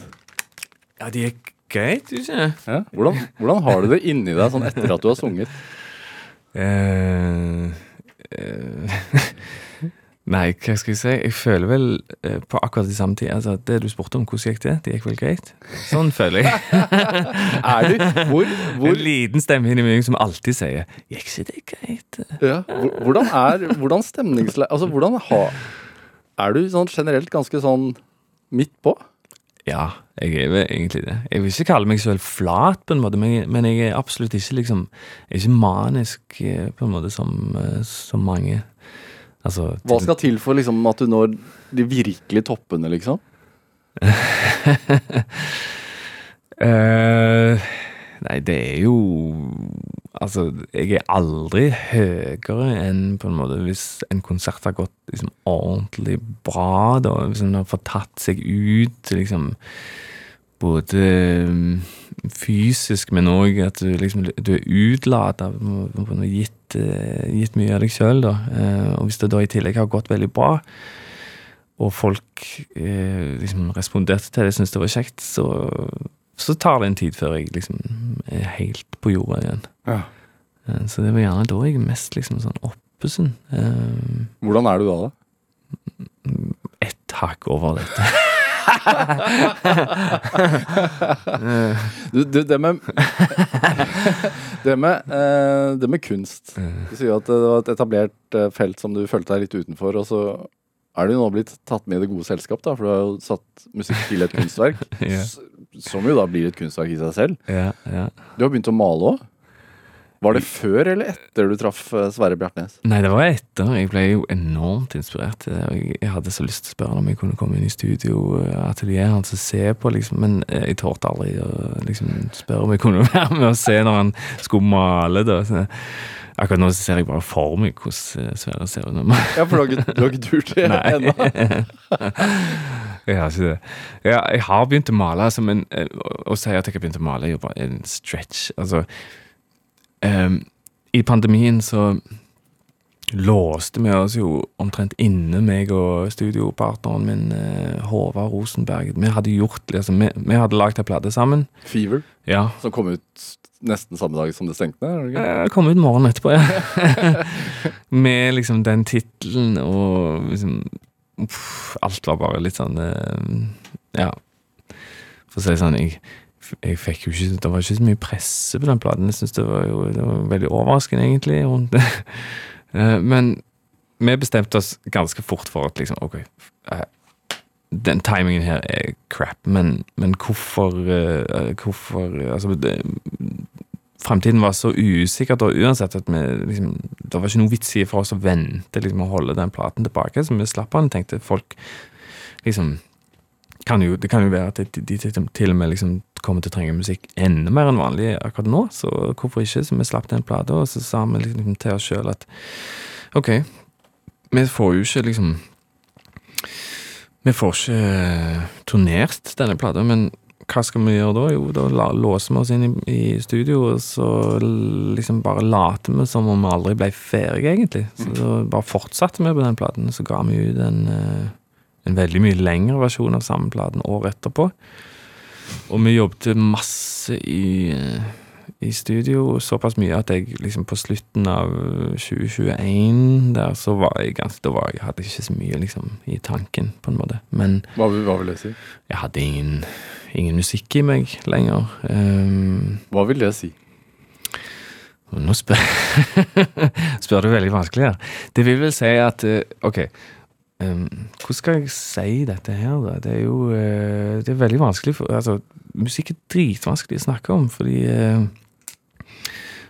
Ja, 0.96 1.12
det 1.12 1.26
gikk 1.26 1.52
greit, 1.76 2.08
syns 2.08 2.32
jeg. 2.32 2.56
Ja. 2.64 2.80
Hvordan, 2.96 3.20
hvordan 3.42 3.64
har 3.68 3.84
du 3.84 3.92
det 3.92 4.00
inni 4.08 4.40
deg 4.40 4.56
sånn 4.56 4.70
etter 4.72 4.96
at 4.96 5.04
du 5.04 5.12
har 5.12 5.20
sunget? 5.20 5.62
Uh, 6.56 7.68
eh, 8.32 9.00
Nei, 10.32 10.54
hva 10.64 10.76
skal 10.80 10.94
jeg 10.94 11.00
si? 11.00 11.12
Jeg 11.12 11.34
føler 11.36 11.68
vel 11.68 11.86
eh, 12.24 12.38
på 12.48 12.60
akkurat 12.64 12.88
de 12.88 12.96
samme 12.96 13.18
tid 13.20 13.34
altså, 13.34 13.58
Det 13.68 13.82
du 13.84 13.90
spurte 13.92 14.16
om, 14.20 14.24
hvordan 14.24 14.54
gikk 14.54 14.62
det? 14.64 14.76
Det 14.86 14.94
gikk 14.96 15.08
vel 15.10 15.18
greit? 15.20 15.52
Sånn 15.90 16.12
føler 16.16 16.46
jeg. 16.46 16.62
Er 17.76 17.90
du? 17.90 18.06
Hvor, 18.32 18.54
hvor, 18.80 18.94
En 18.94 19.04
liten 19.04 19.44
stemme 19.44 19.74
inni 19.74 19.84
meg 19.86 20.06
som 20.08 20.16
alltid 20.16 20.56
sier 20.56 20.88
'Gikk 21.12 21.28
ikke 21.28 21.48
det 21.50 21.64
greit?' 21.74 22.22
ja, 22.42 22.62
hvordan 23.04 23.28
er 23.28 23.68
Hvordan 23.76 24.04
stemningsle... 24.06 24.68
Altså, 24.72 24.88
hvordan 24.88 25.20
ha, 25.28 25.44
Er 26.40 26.56
du 26.56 26.64
sånn 26.70 26.90
generelt 26.92 27.30
ganske 27.34 27.60
sånn 27.64 27.92
midt 28.52 28.74
på? 28.84 28.96
Ja, 29.68 30.02
jeg 30.18 30.34
er 30.42 30.50
vel 30.50 30.64
egentlig 30.66 31.04
det. 31.06 31.18
Jeg 31.30 31.44
vil 31.44 31.52
ikke 31.54 31.68
kalle 31.70 31.90
meg 31.90 32.00
selv 32.02 32.24
flat, 32.24 32.82
på 32.86 32.96
en 32.96 33.04
måte, 33.04 33.20
men 33.20 33.68
jeg, 33.68 33.92
er 33.92 33.98
absolutt 33.98 34.34
ikke 34.34 34.58
liksom 34.58 34.88
Jeg 35.30 35.36
er 35.36 35.42
ikke 35.44 35.62
manisk 35.62 36.42
eh, 36.42 36.70
på 36.74 36.86
en 36.86 36.94
måte 36.96 37.12
som, 37.14 37.56
eh, 37.60 37.84
som 37.86 38.24
mange. 38.26 38.62
Altså 39.48 39.72
Hva 39.88 39.98
skal 40.04 40.18
til 40.22 40.40
for 40.42 40.58
liksom 40.58 40.82
at 40.90 41.02
du 41.02 41.10
når 41.10 41.36
de 41.74 41.86
virkelige 41.90 42.46
toppene, 42.52 42.92
liksom? 42.94 43.20
uh, 46.62 47.56
nei, 48.28 48.38
det 48.48 48.58
er 48.58 48.78
jo 48.86 48.96
Altså, 50.22 50.52
jeg 50.76 51.00
er 51.00 51.08
aldri 51.10 51.72
høyere 51.74 52.68
enn 52.84 53.18
på 53.18 53.32
en 53.32 53.38
måte 53.40 53.58
hvis 53.66 54.04
en 54.14 54.22
konsert 54.22 54.68
har 54.68 54.76
gått 54.78 54.94
liksom 55.10 55.32
ordentlig 55.50 56.20
bra, 56.46 57.00
da. 57.02 57.16
Hvis 57.32 57.42
en 57.42 57.58
har 57.58 57.66
fått 57.66 57.88
tatt 57.90 58.22
seg 58.22 58.44
ut, 58.44 59.14
liksom 59.16 59.50
Både 60.62 61.02
fysisk, 62.30 63.12
men 63.16 63.26
òg 63.32 63.58
at 63.66 63.80
du 63.82 63.96
liksom 63.98 64.28
du 64.38 64.52
er 64.54 64.66
utlada, 64.68 65.48
gitt, 66.30 66.76
eh, 66.78 67.26
gitt 67.34 67.56
mye 67.58 67.74
av 67.76 67.82
deg 67.82 67.90
sjøl. 67.90 68.22
Eh, 68.30 68.94
Og 69.00 69.08
hvis 69.10 69.18
det 69.24 69.32
da 69.34 69.40
i 69.42 69.48
tillegg 69.50 69.76
har 69.82 69.88
gått 69.90 70.10
veldig 70.12 70.30
bra, 70.34 70.60
og 71.82 71.94
folk 71.98 72.46
eh, 72.76 73.38
liksom 73.42 73.72
responderte 73.74 74.30
til 74.32 74.46
det, 74.46 74.54
syntes 74.54 74.72
det 74.76 74.82
var 74.84 74.92
kjekt, 74.94 75.20
så, 75.26 75.46
så 76.38 76.54
tar 76.54 76.80
det 76.84 76.88
en 76.92 76.96
tid 77.00 77.16
før 77.18 77.38
jeg 77.40 77.50
liksom 77.56 77.80
er 78.30 78.46
helt 78.60 78.86
på 79.02 79.16
jorda 79.16 79.42
igjen. 79.42 79.64
Ja. 79.90 80.02
Eh, 80.70 80.86
så 80.86 81.02
det 81.02 81.14
var 81.16 81.24
gjerne 81.26 81.48
da 81.50 81.64
jeg 81.66 81.82
mest 81.82 82.14
liksom 82.16 82.38
sånn 82.44 82.60
oppesen. 82.62 83.34
Eh, 83.50 84.28
Hvordan 84.46 84.70
er 84.70 84.78
du 84.78 84.86
da, 84.92 85.00
da? 85.08 85.12
ett 86.86 87.14
hakk 87.18 87.48
over 87.50 87.80
dette. 87.82 88.06
Du, 92.12 92.24
du, 92.24 92.42
det 92.44 92.58
med 92.62 92.80
Det 94.66 94.76
med, 94.78 95.02
eh, 95.10 95.78
det 95.82 95.90
med 95.90 96.02
kunst. 96.06 96.54
Du 96.56 96.96
sier 96.98 97.16
at 97.18 97.26
det 97.30 97.38
var 97.42 97.64
et 97.64 97.72
etablert 97.74 98.38
eh, 98.38 98.50
felt 98.54 98.82
som 98.82 98.94
du 98.94 99.04
følte 99.10 99.34
deg 99.34 99.48
litt 99.48 99.56
utenfor, 99.64 99.98
og 100.02 100.06
så 100.10 100.22
er 101.00 101.08
du 101.08 101.16
nå 101.16 101.30
blitt 101.34 101.54
tatt 101.70 101.86
med 101.88 101.98
i 101.98 102.04
det 102.04 102.12
gode 102.12 102.28
selskap, 102.28 102.62
da, 102.66 102.76
for 102.76 102.84
du 102.86 102.92
har 102.92 103.02
jo 103.02 103.14
satt 103.24 103.66
musikk 103.78 104.02
til 104.10 104.26
et 104.28 104.36
kunstverk. 104.36 104.82
Ja. 105.14 105.24
Som 105.80 106.04
jo 106.04 106.12
da 106.18 106.26
blir 106.28 106.50
et 106.50 106.58
kunstverk 106.60 106.92
i 106.92 106.98
seg 107.00 107.14
selv. 107.16 107.38
ja, 107.48 107.70
ja. 107.88 108.10
Du 108.36 108.44
har 108.44 108.50
begynt 108.52 108.68
å 108.68 108.74
male 108.76 109.14
òg. 109.14 109.22
Var 110.22 110.36
det 110.38 110.44
før 110.46 110.86
eller 110.86 111.08
etter 111.16 111.48
du 111.50 111.56
traff 111.58 111.80
eh, 111.98 112.12
Sverre 112.14 112.36
Bjartnes? 112.38 112.76
Nei, 112.86 113.00
det 113.02 113.10
var 113.10 113.24
etter. 113.26 113.72
Jeg 113.74 113.88
ble 113.90 114.04
jo 114.06 114.26
enormt 114.30 114.94
inspirert. 114.94 115.40
til 115.42 115.56
det, 115.56 115.96
Jeg 115.98 116.12
hadde 116.14 116.34
så 116.36 116.44
lyst 116.46 116.68
til 116.68 116.76
å 116.76 116.76
spørre 116.76 117.00
om 117.00 117.08
jeg 117.10 117.18
kunne 117.18 117.38
komme 117.40 117.58
inn 117.58 117.66
i 117.66 117.74
studio, 117.74 118.38
eh, 118.46 119.08
hans 119.10 119.34
og 119.34 119.40
se 119.42 119.74
på, 119.74 119.90
liksom, 119.90 120.20
men 120.22 120.44
eh, 120.48 120.68
jeg 120.70 120.78
torde 120.84 121.10
aldri 121.10 121.40
å 121.42 121.48
liksom, 121.88 122.12
spørre 122.38 122.68
om 122.68 122.74
jeg 122.76 122.84
kunne 122.84 123.08
være 123.16 123.34
med 123.34 123.48
og 123.48 123.58
se 123.58 123.80
når 123.82 123.98
han 123.98 124.12
skulle 124.46 124.70
male. 124.70 125.24
Da. 125.26 125.40
Så, 125.50 125.64
akkurat 126.38 126.62
nå 126.62 126.70
ser 126.78 127.02
jeg 127.02 127.08
bare 127.10 127.26
for 127.26 127.58
meg 127.58 127.82
hvordan 127.82 128.38
Sverre 128.38 128.68
ser 128.70 128.86
ut. 128.86 129.02
Ja, 129.40 129.48
for 129.50 129.66
du 129.66 129.74
har 129.74 130.12
ikke, 130.12 130.22
turt 130.22 130.54
det 130.54 130.70
ennå? 130.70 131.16
Jeg 133.10 133.18
har 133.18 133.34
ikke 133.34 133.48
det. 133.48 133.58
Jeg 134.06 134.44
har 134.46 134.66
begynt 134.70 134.94
å 134.94 134.94
male, 134.94 135.26
altså, 135.26 135.42
men 135.42 135.66
å, 135.74 136.12
å 136.30 136.36
si 136.38 136.54
at 136.54 136.68
jeg 136.70 136.76
har 136.76 136.84
begynt 136.84 137.00
å 137.00 137.02
male, 137.02 137.26
er 137.26 137.34
jo 137.34 137.40
bare 137.42 137.58
en 137.66 137.80
stretch. 137.90 138.52
Altså, 138.62 138.84
ehm, 140.02 140.42
I 140.94 141.04
pandemien 141.04 141.62
så 141.62 142.00
låste 143.14 143.82
vi 143.84 143.92
oss 143.92 144.16
jo 144.16 144.38
omtrent 144.62 144.94
inne, 145.02 145.42
meg 145.44 145.72
og 145.76 146.08
studiopartneren 146.14 147.06
min, 147.06 147.32
eh, 147.36 147.82
Håvard 147.90 148.32
Rosenberg. 148.32 148.94
Vi 148.96 149.08
hadde 149.12 149.34
gjort 149.36 149.72
liksom, 149.72 150.00
vi, 150.00 150.08
vi 150.16 150.36
hadde 150.40 150.56
lagd 150.56 150.80
ei 150.80 150.84
plate 150.88 151.12
sammen. 151.12 151.48
Fever, 151.66 152.04
Ja. 152.28 152.50
som 152.62 152.72
kom 152.72 152.88
ut 152.88 153.26
nesten 153.62 153.98
samme 153.98 154.16
dag 154.18 154.34
som 154.34 154.48
det 154.48 154.56
stengte? 154.56 154.80
det? 155.12 155.18
Eh, 155.20 155.48
Kom 155.50 155.68
ut 155.68 155.78
morgenen 155.78 156.12
etterpå, 156.12 156.32
ja. 156.32 157.24
Med 157.90 158.34
liksom 158.34 158.64
den 158.64 158.86
tittelen 158.86 159.58
og 159.58 160.30
liksom 160.32 160.64
uff, 161.22 161.76
Alt 161.82 162.08
var 162.08 162.18
bare 162.18 162.40
litt 162.42 162.56
sånn 162.58 162.78
eh, 162.80 164.00
Ja. 164.00 164.12
For 165.32 165.40
å 165.40 165.44
si 165.44 165.50
det 165.54 165.60
sånn, 165.62 165.78
jeg, 165.80 166.00
jeg 166.64 166.80
fikk 166.80 167.08
jo 167.08 167.12
ikke 167.12 167.42
Det 167.44 167.52
var 167.52 167.64
ikke 167.64 167.76
så 167.76 167.84
mye 167.84 168.00
presse 168.02 168.60
på 168.60 168.70
den 168.70 168.80
platen. 168.80 169.06
Jeg 169.06 169.14
synes 169.20 169.32
det 169.38 169.46
var 169.48 169.68
jo 169.68 169.84
det 169.94 170.06
var 170.06 170.26
veldig 170.34 170.52
overraskende, 170.52 171.04
egentlig, 171.04 171.46
rundt 171.46 171.74
det. 171.74 171.84
Eh, 172.72 173.02
Men 173.04 173.42
vi 174.00 174.14
bestemte 174.16 174.58
oss 174.58 174.80
ganske 174.92 175.22
fort 175.22 175.50
for 175.52 175.68
at 175.68 175.80
liksom, 175.80 175.98
ok 176.02 176.22
eh, 176.72 176.86
den 177.72 178.00
timingen 178.00 178.42
her 178.44 178.62
er 178.70 178.94
crap, 179.10 179.38
men, 179.44 179.84
men 179.98 180.16
hvorfor, 180.16 180.72
eh, 180.72 181.54
hvorfor 181.64 182.32
Altså, 182.32 182.56
det, 182.56 182.82
Fremtiden 184.02 184.42
var 184.42 184.52
så 184.52 184.72
usikker 184.72 185.36
da 185.36 185.46
uansett 185.46 185.96
at 185.96 186.08
vi 186.08 186.22
liksom 186.48 186.80
Det 187.04 187.20
var 187.22 187.28
ikke 187.28 187.44
noe 187.44 187.52
vits 187.52 187.76
i 187.76 187.86
for 187.86 188.02
oss 188.02 188.14
å 188.16 188.20
vente 188.20 188.80
liksom, 188.80 189.04
å 189.04 189.12
holde 189.12 189.36
den 189.38 189.52
platen 189.54 189.86
tilbake, 189.86 190.24
så 190.24 190.34
vi 190.34 190.48
slapp 190.50 190.72
den. 190.72 190.90
Tenkte 190.90 191.20
folk 191.20 191.56
liksom 192.46 192.80
kan 193.66 193.82
jo, 193.82 193.96
Det 193.96 194.10
kan 194.10 194.24
jo 194.24 194.32
være 194.34 194.48
at 194.48 194.58
de, 194.58 194.82
de 194.82 194.98
til, 194.98 195.28
til 195.34 195.54
og 195.54 195.56
med 195.56 195.70
liksom 195.74 196.02
kommer 196.22 196.42
til 196.42 196.52
å 196.52 196.56
trenge 196.56 196.78
musikk 196.78 197.08
enda 197.18 197.52
mer 197.54 197.72
enn 197.72 197.82
vanlig 197.82 198.14
akkurat 198.22 198.50
nå, 198.50 198.68
så 198.74 198.90
hvorfor 199.18 199.44
ikke? 199.44 199.64
Så 199.66 199.78
vi 199.78 199.88
slapp 199.88 200.10
den 200.12 200.26
plata, 200.26 200.54
og 200.54 200.70
så 200.70 200.82
sa 200.84 201.04
vi 201.10 201.24
liksom 201.24 201.58
til 201.62 201.78
oss 201.78 201.88
sjøl 201.90 202.12
at 202.12 202.28
OK, 203.18 203.32
vi 204.32 204.46
får 204.48 204.76
jo 204.76 204.86
ikke 204.86 205.06
liksom 205.10 205.32
Vi 207.22 207.34
får 207.38 207.58
ikke 207.58 207.78
eh, 207.78 208.46
turnert 208.66 209.34
denne 209.38 209.58
plata, 209.60 209.84
men 209.86 210.10
hva 210.52 210.64
skal 210.66 210.84
vi 210.84 210.96
gjøre 210.98 211.14
da? 211.16 211.26
Jo, 211.32 211.44
da 211.56 211.90
låser 211.96 212.34
vi 212.34 212.40
oss 212.42 212.52
inn 212.54 212.64
i, 212.66 212.72
i 212.92 213.02
studio, 213.24 213.60
og 213.72 213.84
så 213.84 214.08
liksom 214.42 215.22
bare 215.24 215.46
later 215.46 215.96
vi 215.96 216.08
som 216.10 216.28
om 216.32 216.42
vi 216.44 216.52
aldri 216.52 216.74
ble 216.80 216.90
ferdige, 216.96 217.54
egentlig. 217.54 217.86
Så 218.00 218.10
da 218.18 218.32
bare 218.52 218.68
fortsatte 218.68 219.24
vi 219.24 219.36
på 219.38 219.46
den 219.46 219.60
platen, 219.60 219.92
så 219.94 220.04
ga 220.08 220.24
vi 220.28 220.42
ut 220.50 220.60
en, 220.66 220.82
eh, 220.92 221.30
en 221.88 221.96
veldig 221.98 222.22
mye 222.24 222.38
lengre 222.38 222.80
versjon 222.82 223.16
av 223.18 223.24
samme 223.26 223.50
platen 223.54 223.82
året 223.90 224.16
etterpå. 224.18 224.50
Og 225.74 225.82
vi 225.84 225.96
jobbet 225.98 226.38
masse 226.38 227.16
i, 227.28 227.74
i 228.64 228.70
studio, 228.76 229.40
såpass 229.44 229.76
mye 229.82 229.98
at 229.98 230.12
jeg 230.14 230.38
liksom 230.40 230.64
på 230.70 230.78
slutten 230.80 231.26
av 231.28 231.50
2021 232.00 233.34
der, 233.36 233.56
så 233.60 233.74
var 233.80 233.98
jeg 234.00 234.16
ganske 234.20 234.44
Da 234.46 234.54
var 234.56 234.70
jeg, 234.72 234.84
hadde 234.86 235.04
jeg 235.04 235.12
ikke 235.12 235.26
så 235.28 235.36
mye 235.38 235.60
liksom 235.64 235.90
i 236.06 236.20
tanken, 236.24 236.72
på 236.82 236.92
en 236.94 237.00
måte. 237.02 237.20
Men 237.32 237.60
Hva, 237.76 237.90
hva 237.92 238.20
vil 238.22 238.32
det 238.34 238.38
si? 238.44 238.54
jeg 238.92 239.02
hadde 239.02 239.22
ingen, 239.26 239.66
ingen 240.14 240.36
musikk 240.40 240.76
i 240.80 240.86
meg 240.86 241.18
lenger. 241.28 241.68
Um, 241.90 242.80
Hva 242.94 243.08
vil 243.10 243.20
det 243.26 243.34
si? 243.36 243.52
nå 245.12 245.34
spør, 245.36 245.60
spør 247.04 247.26
du 247.26 247.34
veldig 247.34 247.52
vanskelig 247.52 247.90
her. 247.90 247.98
Det 248.32 248.46
vil 248.48 248.62
vel 248.62 248.72
si 248.72 248.88
at 248.96 249.26
eh, 249.28 249.42
Ok, 249.68 249.82
um, 250.62 250.86
hvordan 251.20 251.38
skal 251.38 251.60
jeg 251.60 251.74
si 251.74 252.24
dette 252.30 252.56
her, 252.56 252.78
da? 252.86 252.98
Det 253.04 253.16
er 253.18 253.24
jo 253.24 253.38
uh, 253.50 254.22
Det 254.22 254.34
er 254.34 254.40
veldig 254.42 254.62
vanskelig 254.62 254.96
for 254.98 255.12
Altså, 255.14 255.40
musikk 255.74 256.14
er 256.14 256.20
dritvanskelig 256.34 257.02
å 257.02 257.06
snakke 257.08 257.34
om, 257.36 257.48
fordi 257.52 257.84
uh, 257.90 258.26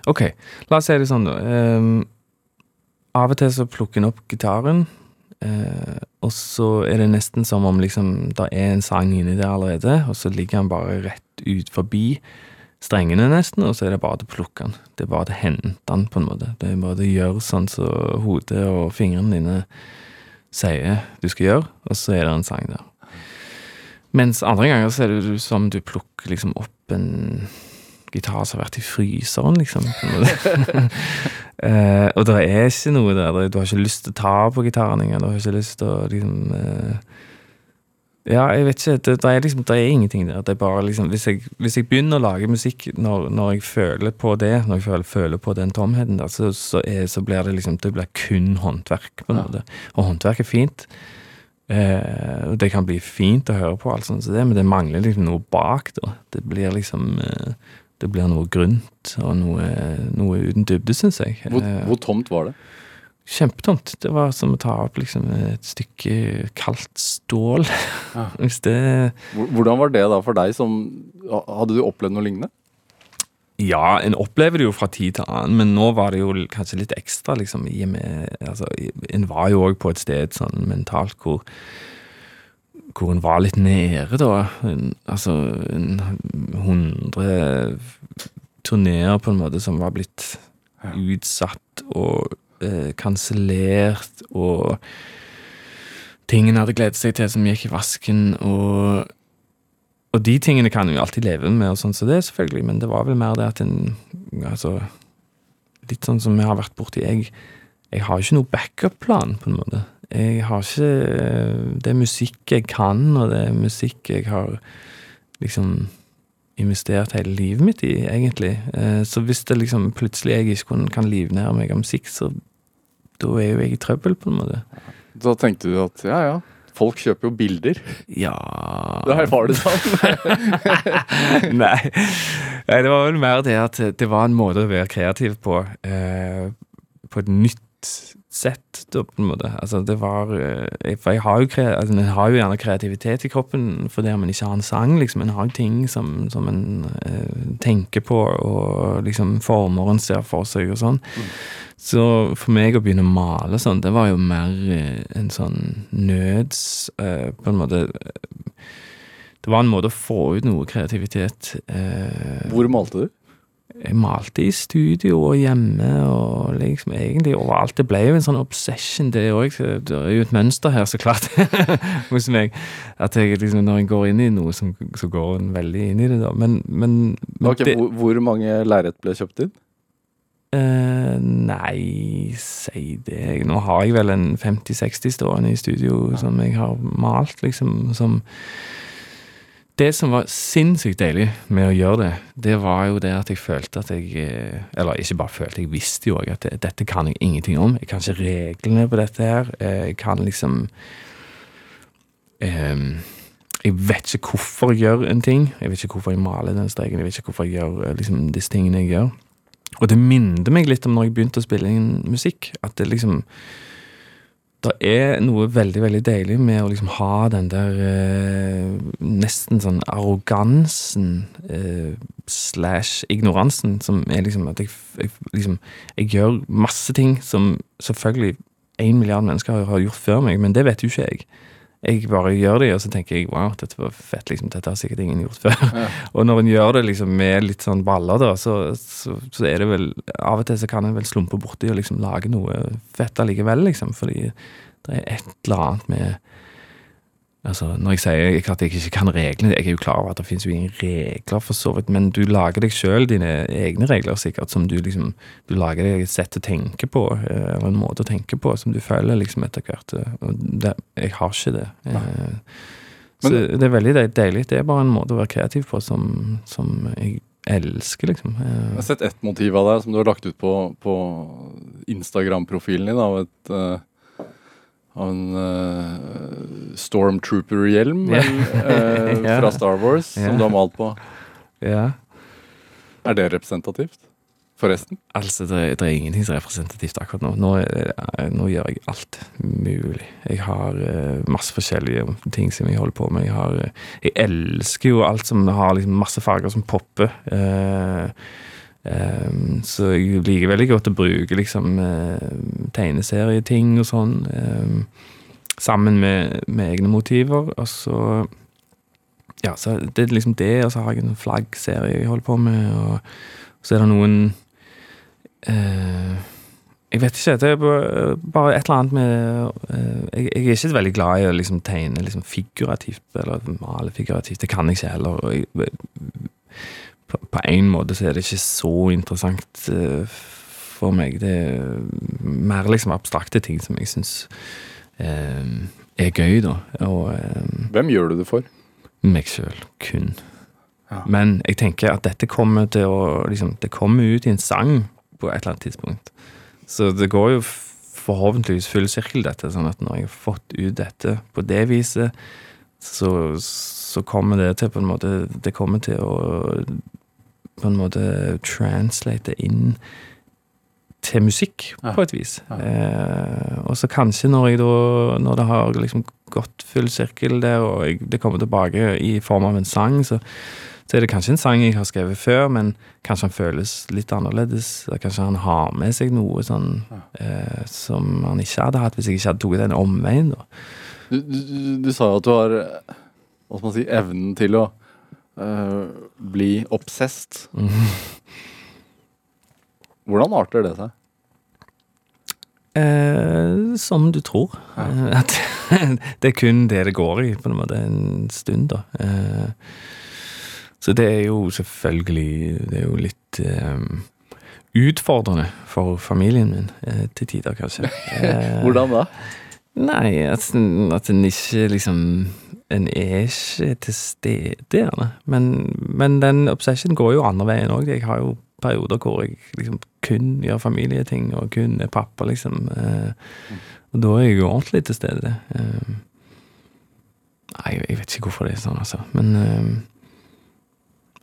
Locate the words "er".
6.89-7.01, 8.49-8.75, 13.87-13.95, 15.05-15.11, 16.71-16.79, 22.17-22.25, 25.05-25.13, 32.41-32.71, 39.31-39.39, 39.77-39.87, 40.53-40.59, 46.85-47.07, 50.39-50.49, 111.91-111.99, 113.47-113.57, 123.39-123.51, 169.97-170.13, 214.85-215.15, 224.05-224.21, 239.49-239.63, 244.99-245.07, 249.65-249.71, 263.63-263.69, 264.59-264.63, 283.05-283.13, 285.87-285.95, 286.35-286.39, 287.65-288.29, 310.03-310.13, 313.75-313.79, 317.49-317.55, 320.45-320.57, 328.09-328.15, 331.31-331.77, 336.01-336.11, 370.97-371.01, 396.31-396.37, 401.05-401.19, 402.79-402.87, 412.87-413.25, 421.81-421.91, 424.17-424.27, 428.55-428.63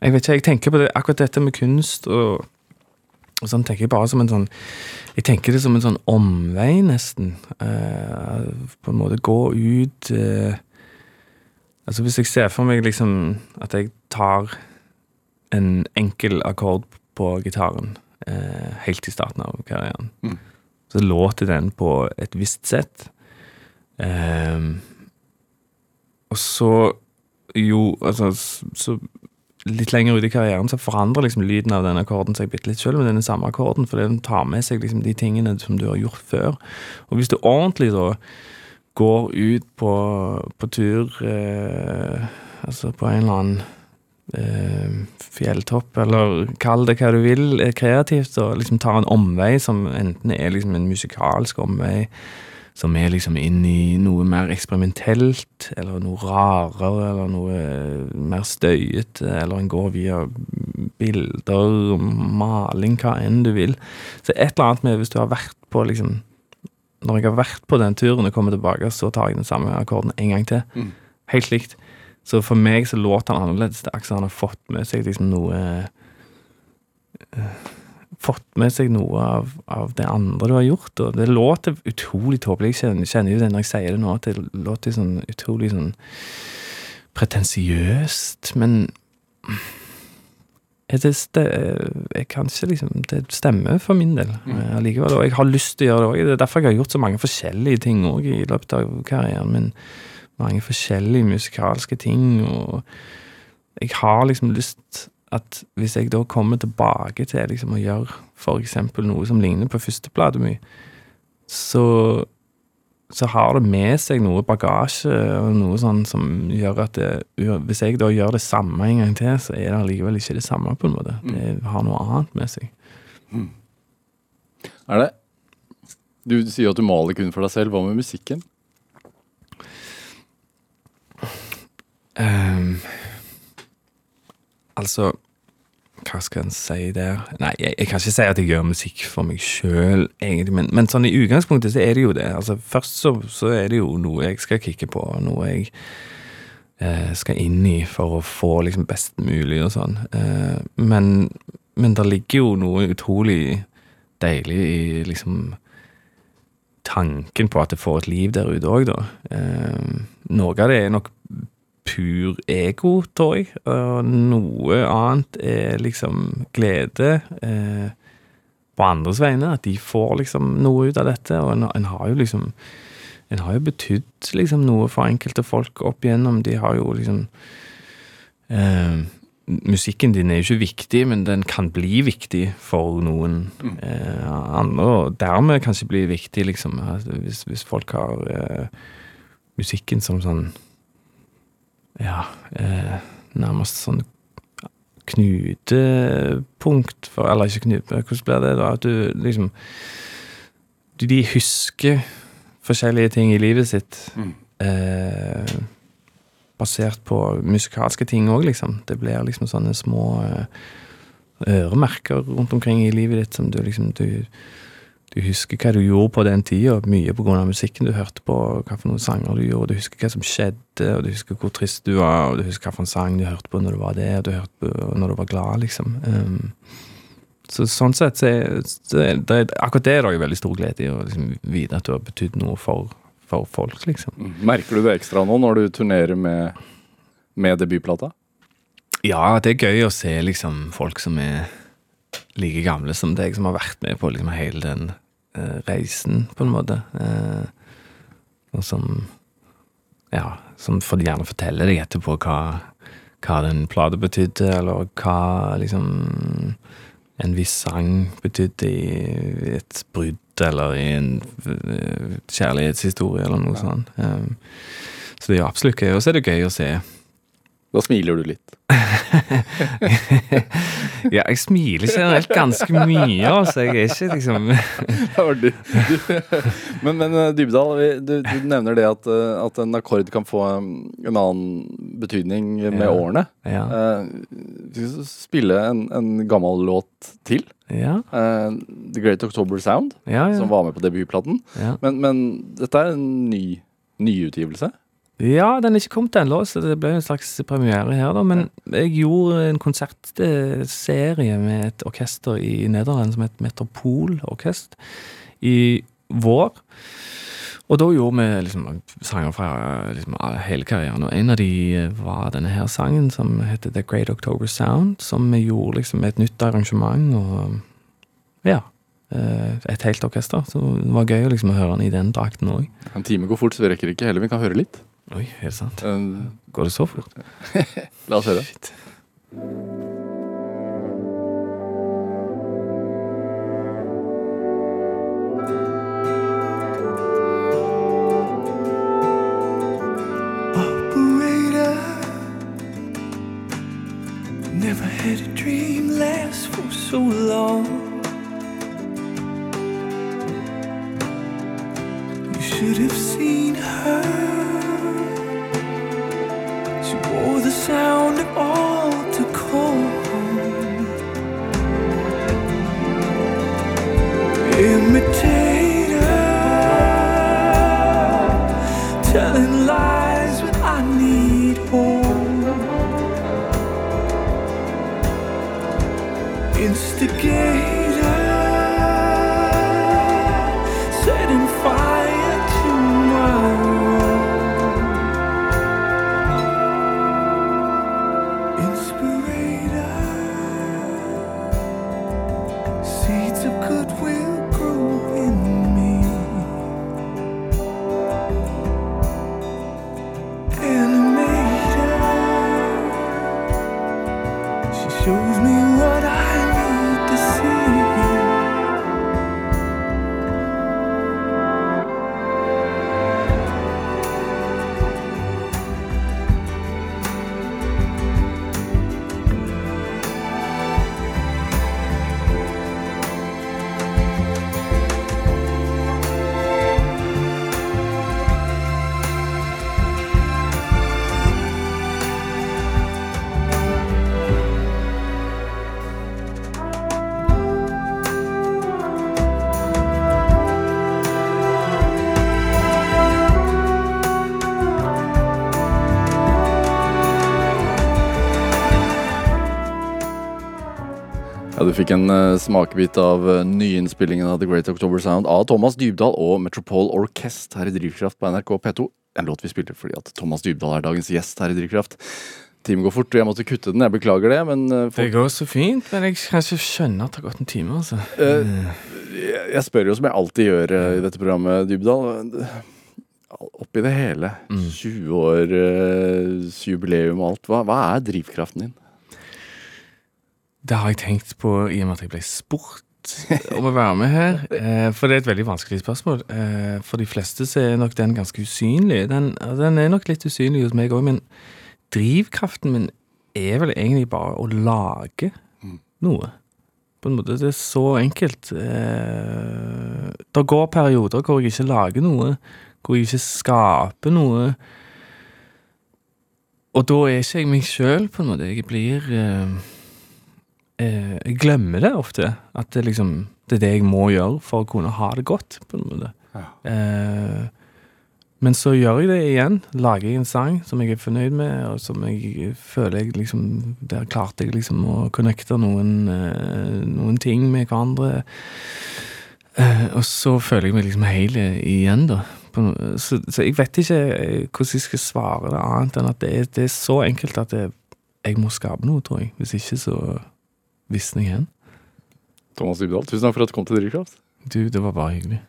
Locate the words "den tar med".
34.00-34.62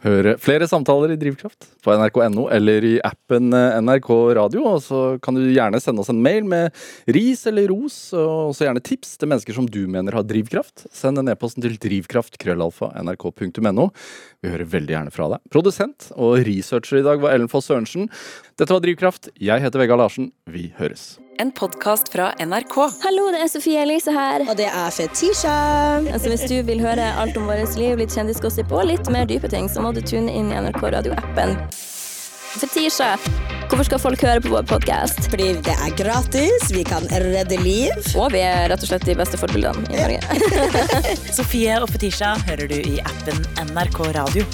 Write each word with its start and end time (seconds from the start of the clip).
Høre 0.00 0.38
flere 0.40 0.64
samtaler 0.64 1.10
i 1.12 1.18
Drivkraft 1.20 1.66
på 1.84 1.92
nrk.no 1.92 2.46
eller 2.56 2.80
i 2.88 2.94
appen 3.04 3.52
eh, 3.52 3.74
NRK 3.84 4.08
Radio. 4.38 4.62
Og 4.70 4.78
så 4.84 5.00
kan 5.20 5.36
du 5.36 5.42
gjerne 5.44 5.80
sende 5.82 6.00
oss 6.00 6.08
en 6.12 6.22
mail 6.24 6.44
med 6.48 6.72
ris 7.12 7.44
eller 7.50 7.68
ros, 7.68 8.14
og 8.16 8.54
også 8.54 8.64
gjerne 8.64 8.80
tips 8.86 9.18
til 9.20 9.28
mennesker 9.28 9.52
som 9.58 9.68
du 9.68 9.84
mener 9.92 10.16
har 10.16 10.24
drivkraft. 10.24 10.86
Send 10.96 11.20
en 11.20 11.28
e-post 11.28 11.60
til 11.60 11.76
drivkraft.krøllalfa.nrk.no. 11.84 13.86
Vi 14.40 14.48
hører 14.54 14.72
veldig 14.72 14.96
gjerne 14.96 15.12
fra 15.12 15.28
deg. 15.34 15.44
Produsent 15.52 16.08
og 16.16 16.40
researcher 16.48 17.02
i 17.02 17.04
dag 17.04 17.20
var 17.20 17.36
Ellen 17.36 17.52
Foss 17.52 17.68
Sørensen. 17.68 18.08
Dette 18.56 18.72
var 18.72 18.80
Drivkraft. 18.84 19.28
Jeg 19.36 19.60
heter 19.60 19.80
Vegard 19.84 20.00
Larsen. 20.00 20.32
Vi 20.48 20.72
høres. 20.80 21.20
En 21.40 21.52
podkast 21.52 22.12
fra 22.12 22.32
NRK. 22.38 22.74
Hallo, 23.00 23.30
det 23.32 23.38
er 23.40 23.48
Sofie 23.48 23.80
Elise 23.80 24.12
her. 24.12 24.42
Og 24.44 24.58
det 24.58 24.66
er 24.68 24.90
Fetisha. 24.92 25.52
Altså, 26.12 26.28
hvis 26.28 26.42
du 26.50 26.58
vil 26.68 26.82
høre 26.84 27.06
alt 27.16 27.38
om 27.40 27.46
vårt 27.48 27.78
liv, 27.80 27.94
litt 27.96 28.12
kjendisgossip 28.12 28.68
og 28.76 28.84
litt 28.90 29.08
mer 29.08 29.24
dype 29.30 29.48
ting, 29.48 29.70
så 29.72 29.80
må 29.80 29.94
du 29.96 30.02
tune 30.04 30.28
inn 30.28 30.50
i 30.52 30.58
NRK 30.60 30.82
Radio-appen. 30.92 31.54
Fetisha, 32.60 33.14
hvorfor 33.70 33.88
skal 33.88 34.02
folk 34.02 34.24
høre 34.26 34.42
på 34.44 34.52
vår 34.52 34.66
podkast? 34.68 35.30
Fordi 35.32 35.54
det 35.64 35.78
er 35.78 35.94
gratis, 35.96 36.66
vi 36.76 36.84
kan 36.84 37.08
redde 37.08 37.56
liv. 37.64 37.96
Og 38.20 38.34
vi 38.36 38.44
er 38.44 38.68
rett 38.74 38.84
og 38.84 38.92
slett 38.92 39.08
de 39.08 39.16
beste 39.22 39.40
forbildene 39.40 39.88
i 39.88 40.02
Norge. 40.02 40.20
Sofie 41.38 41.80
og 41.80 41.88
Fetisha 41.94 42.34
hører 42.50 42.68
du 42.68 42.76
i 42.82 43.00
appen 43.00 43.40
NRK 43.70 44.02
Radio. 44.18 44.44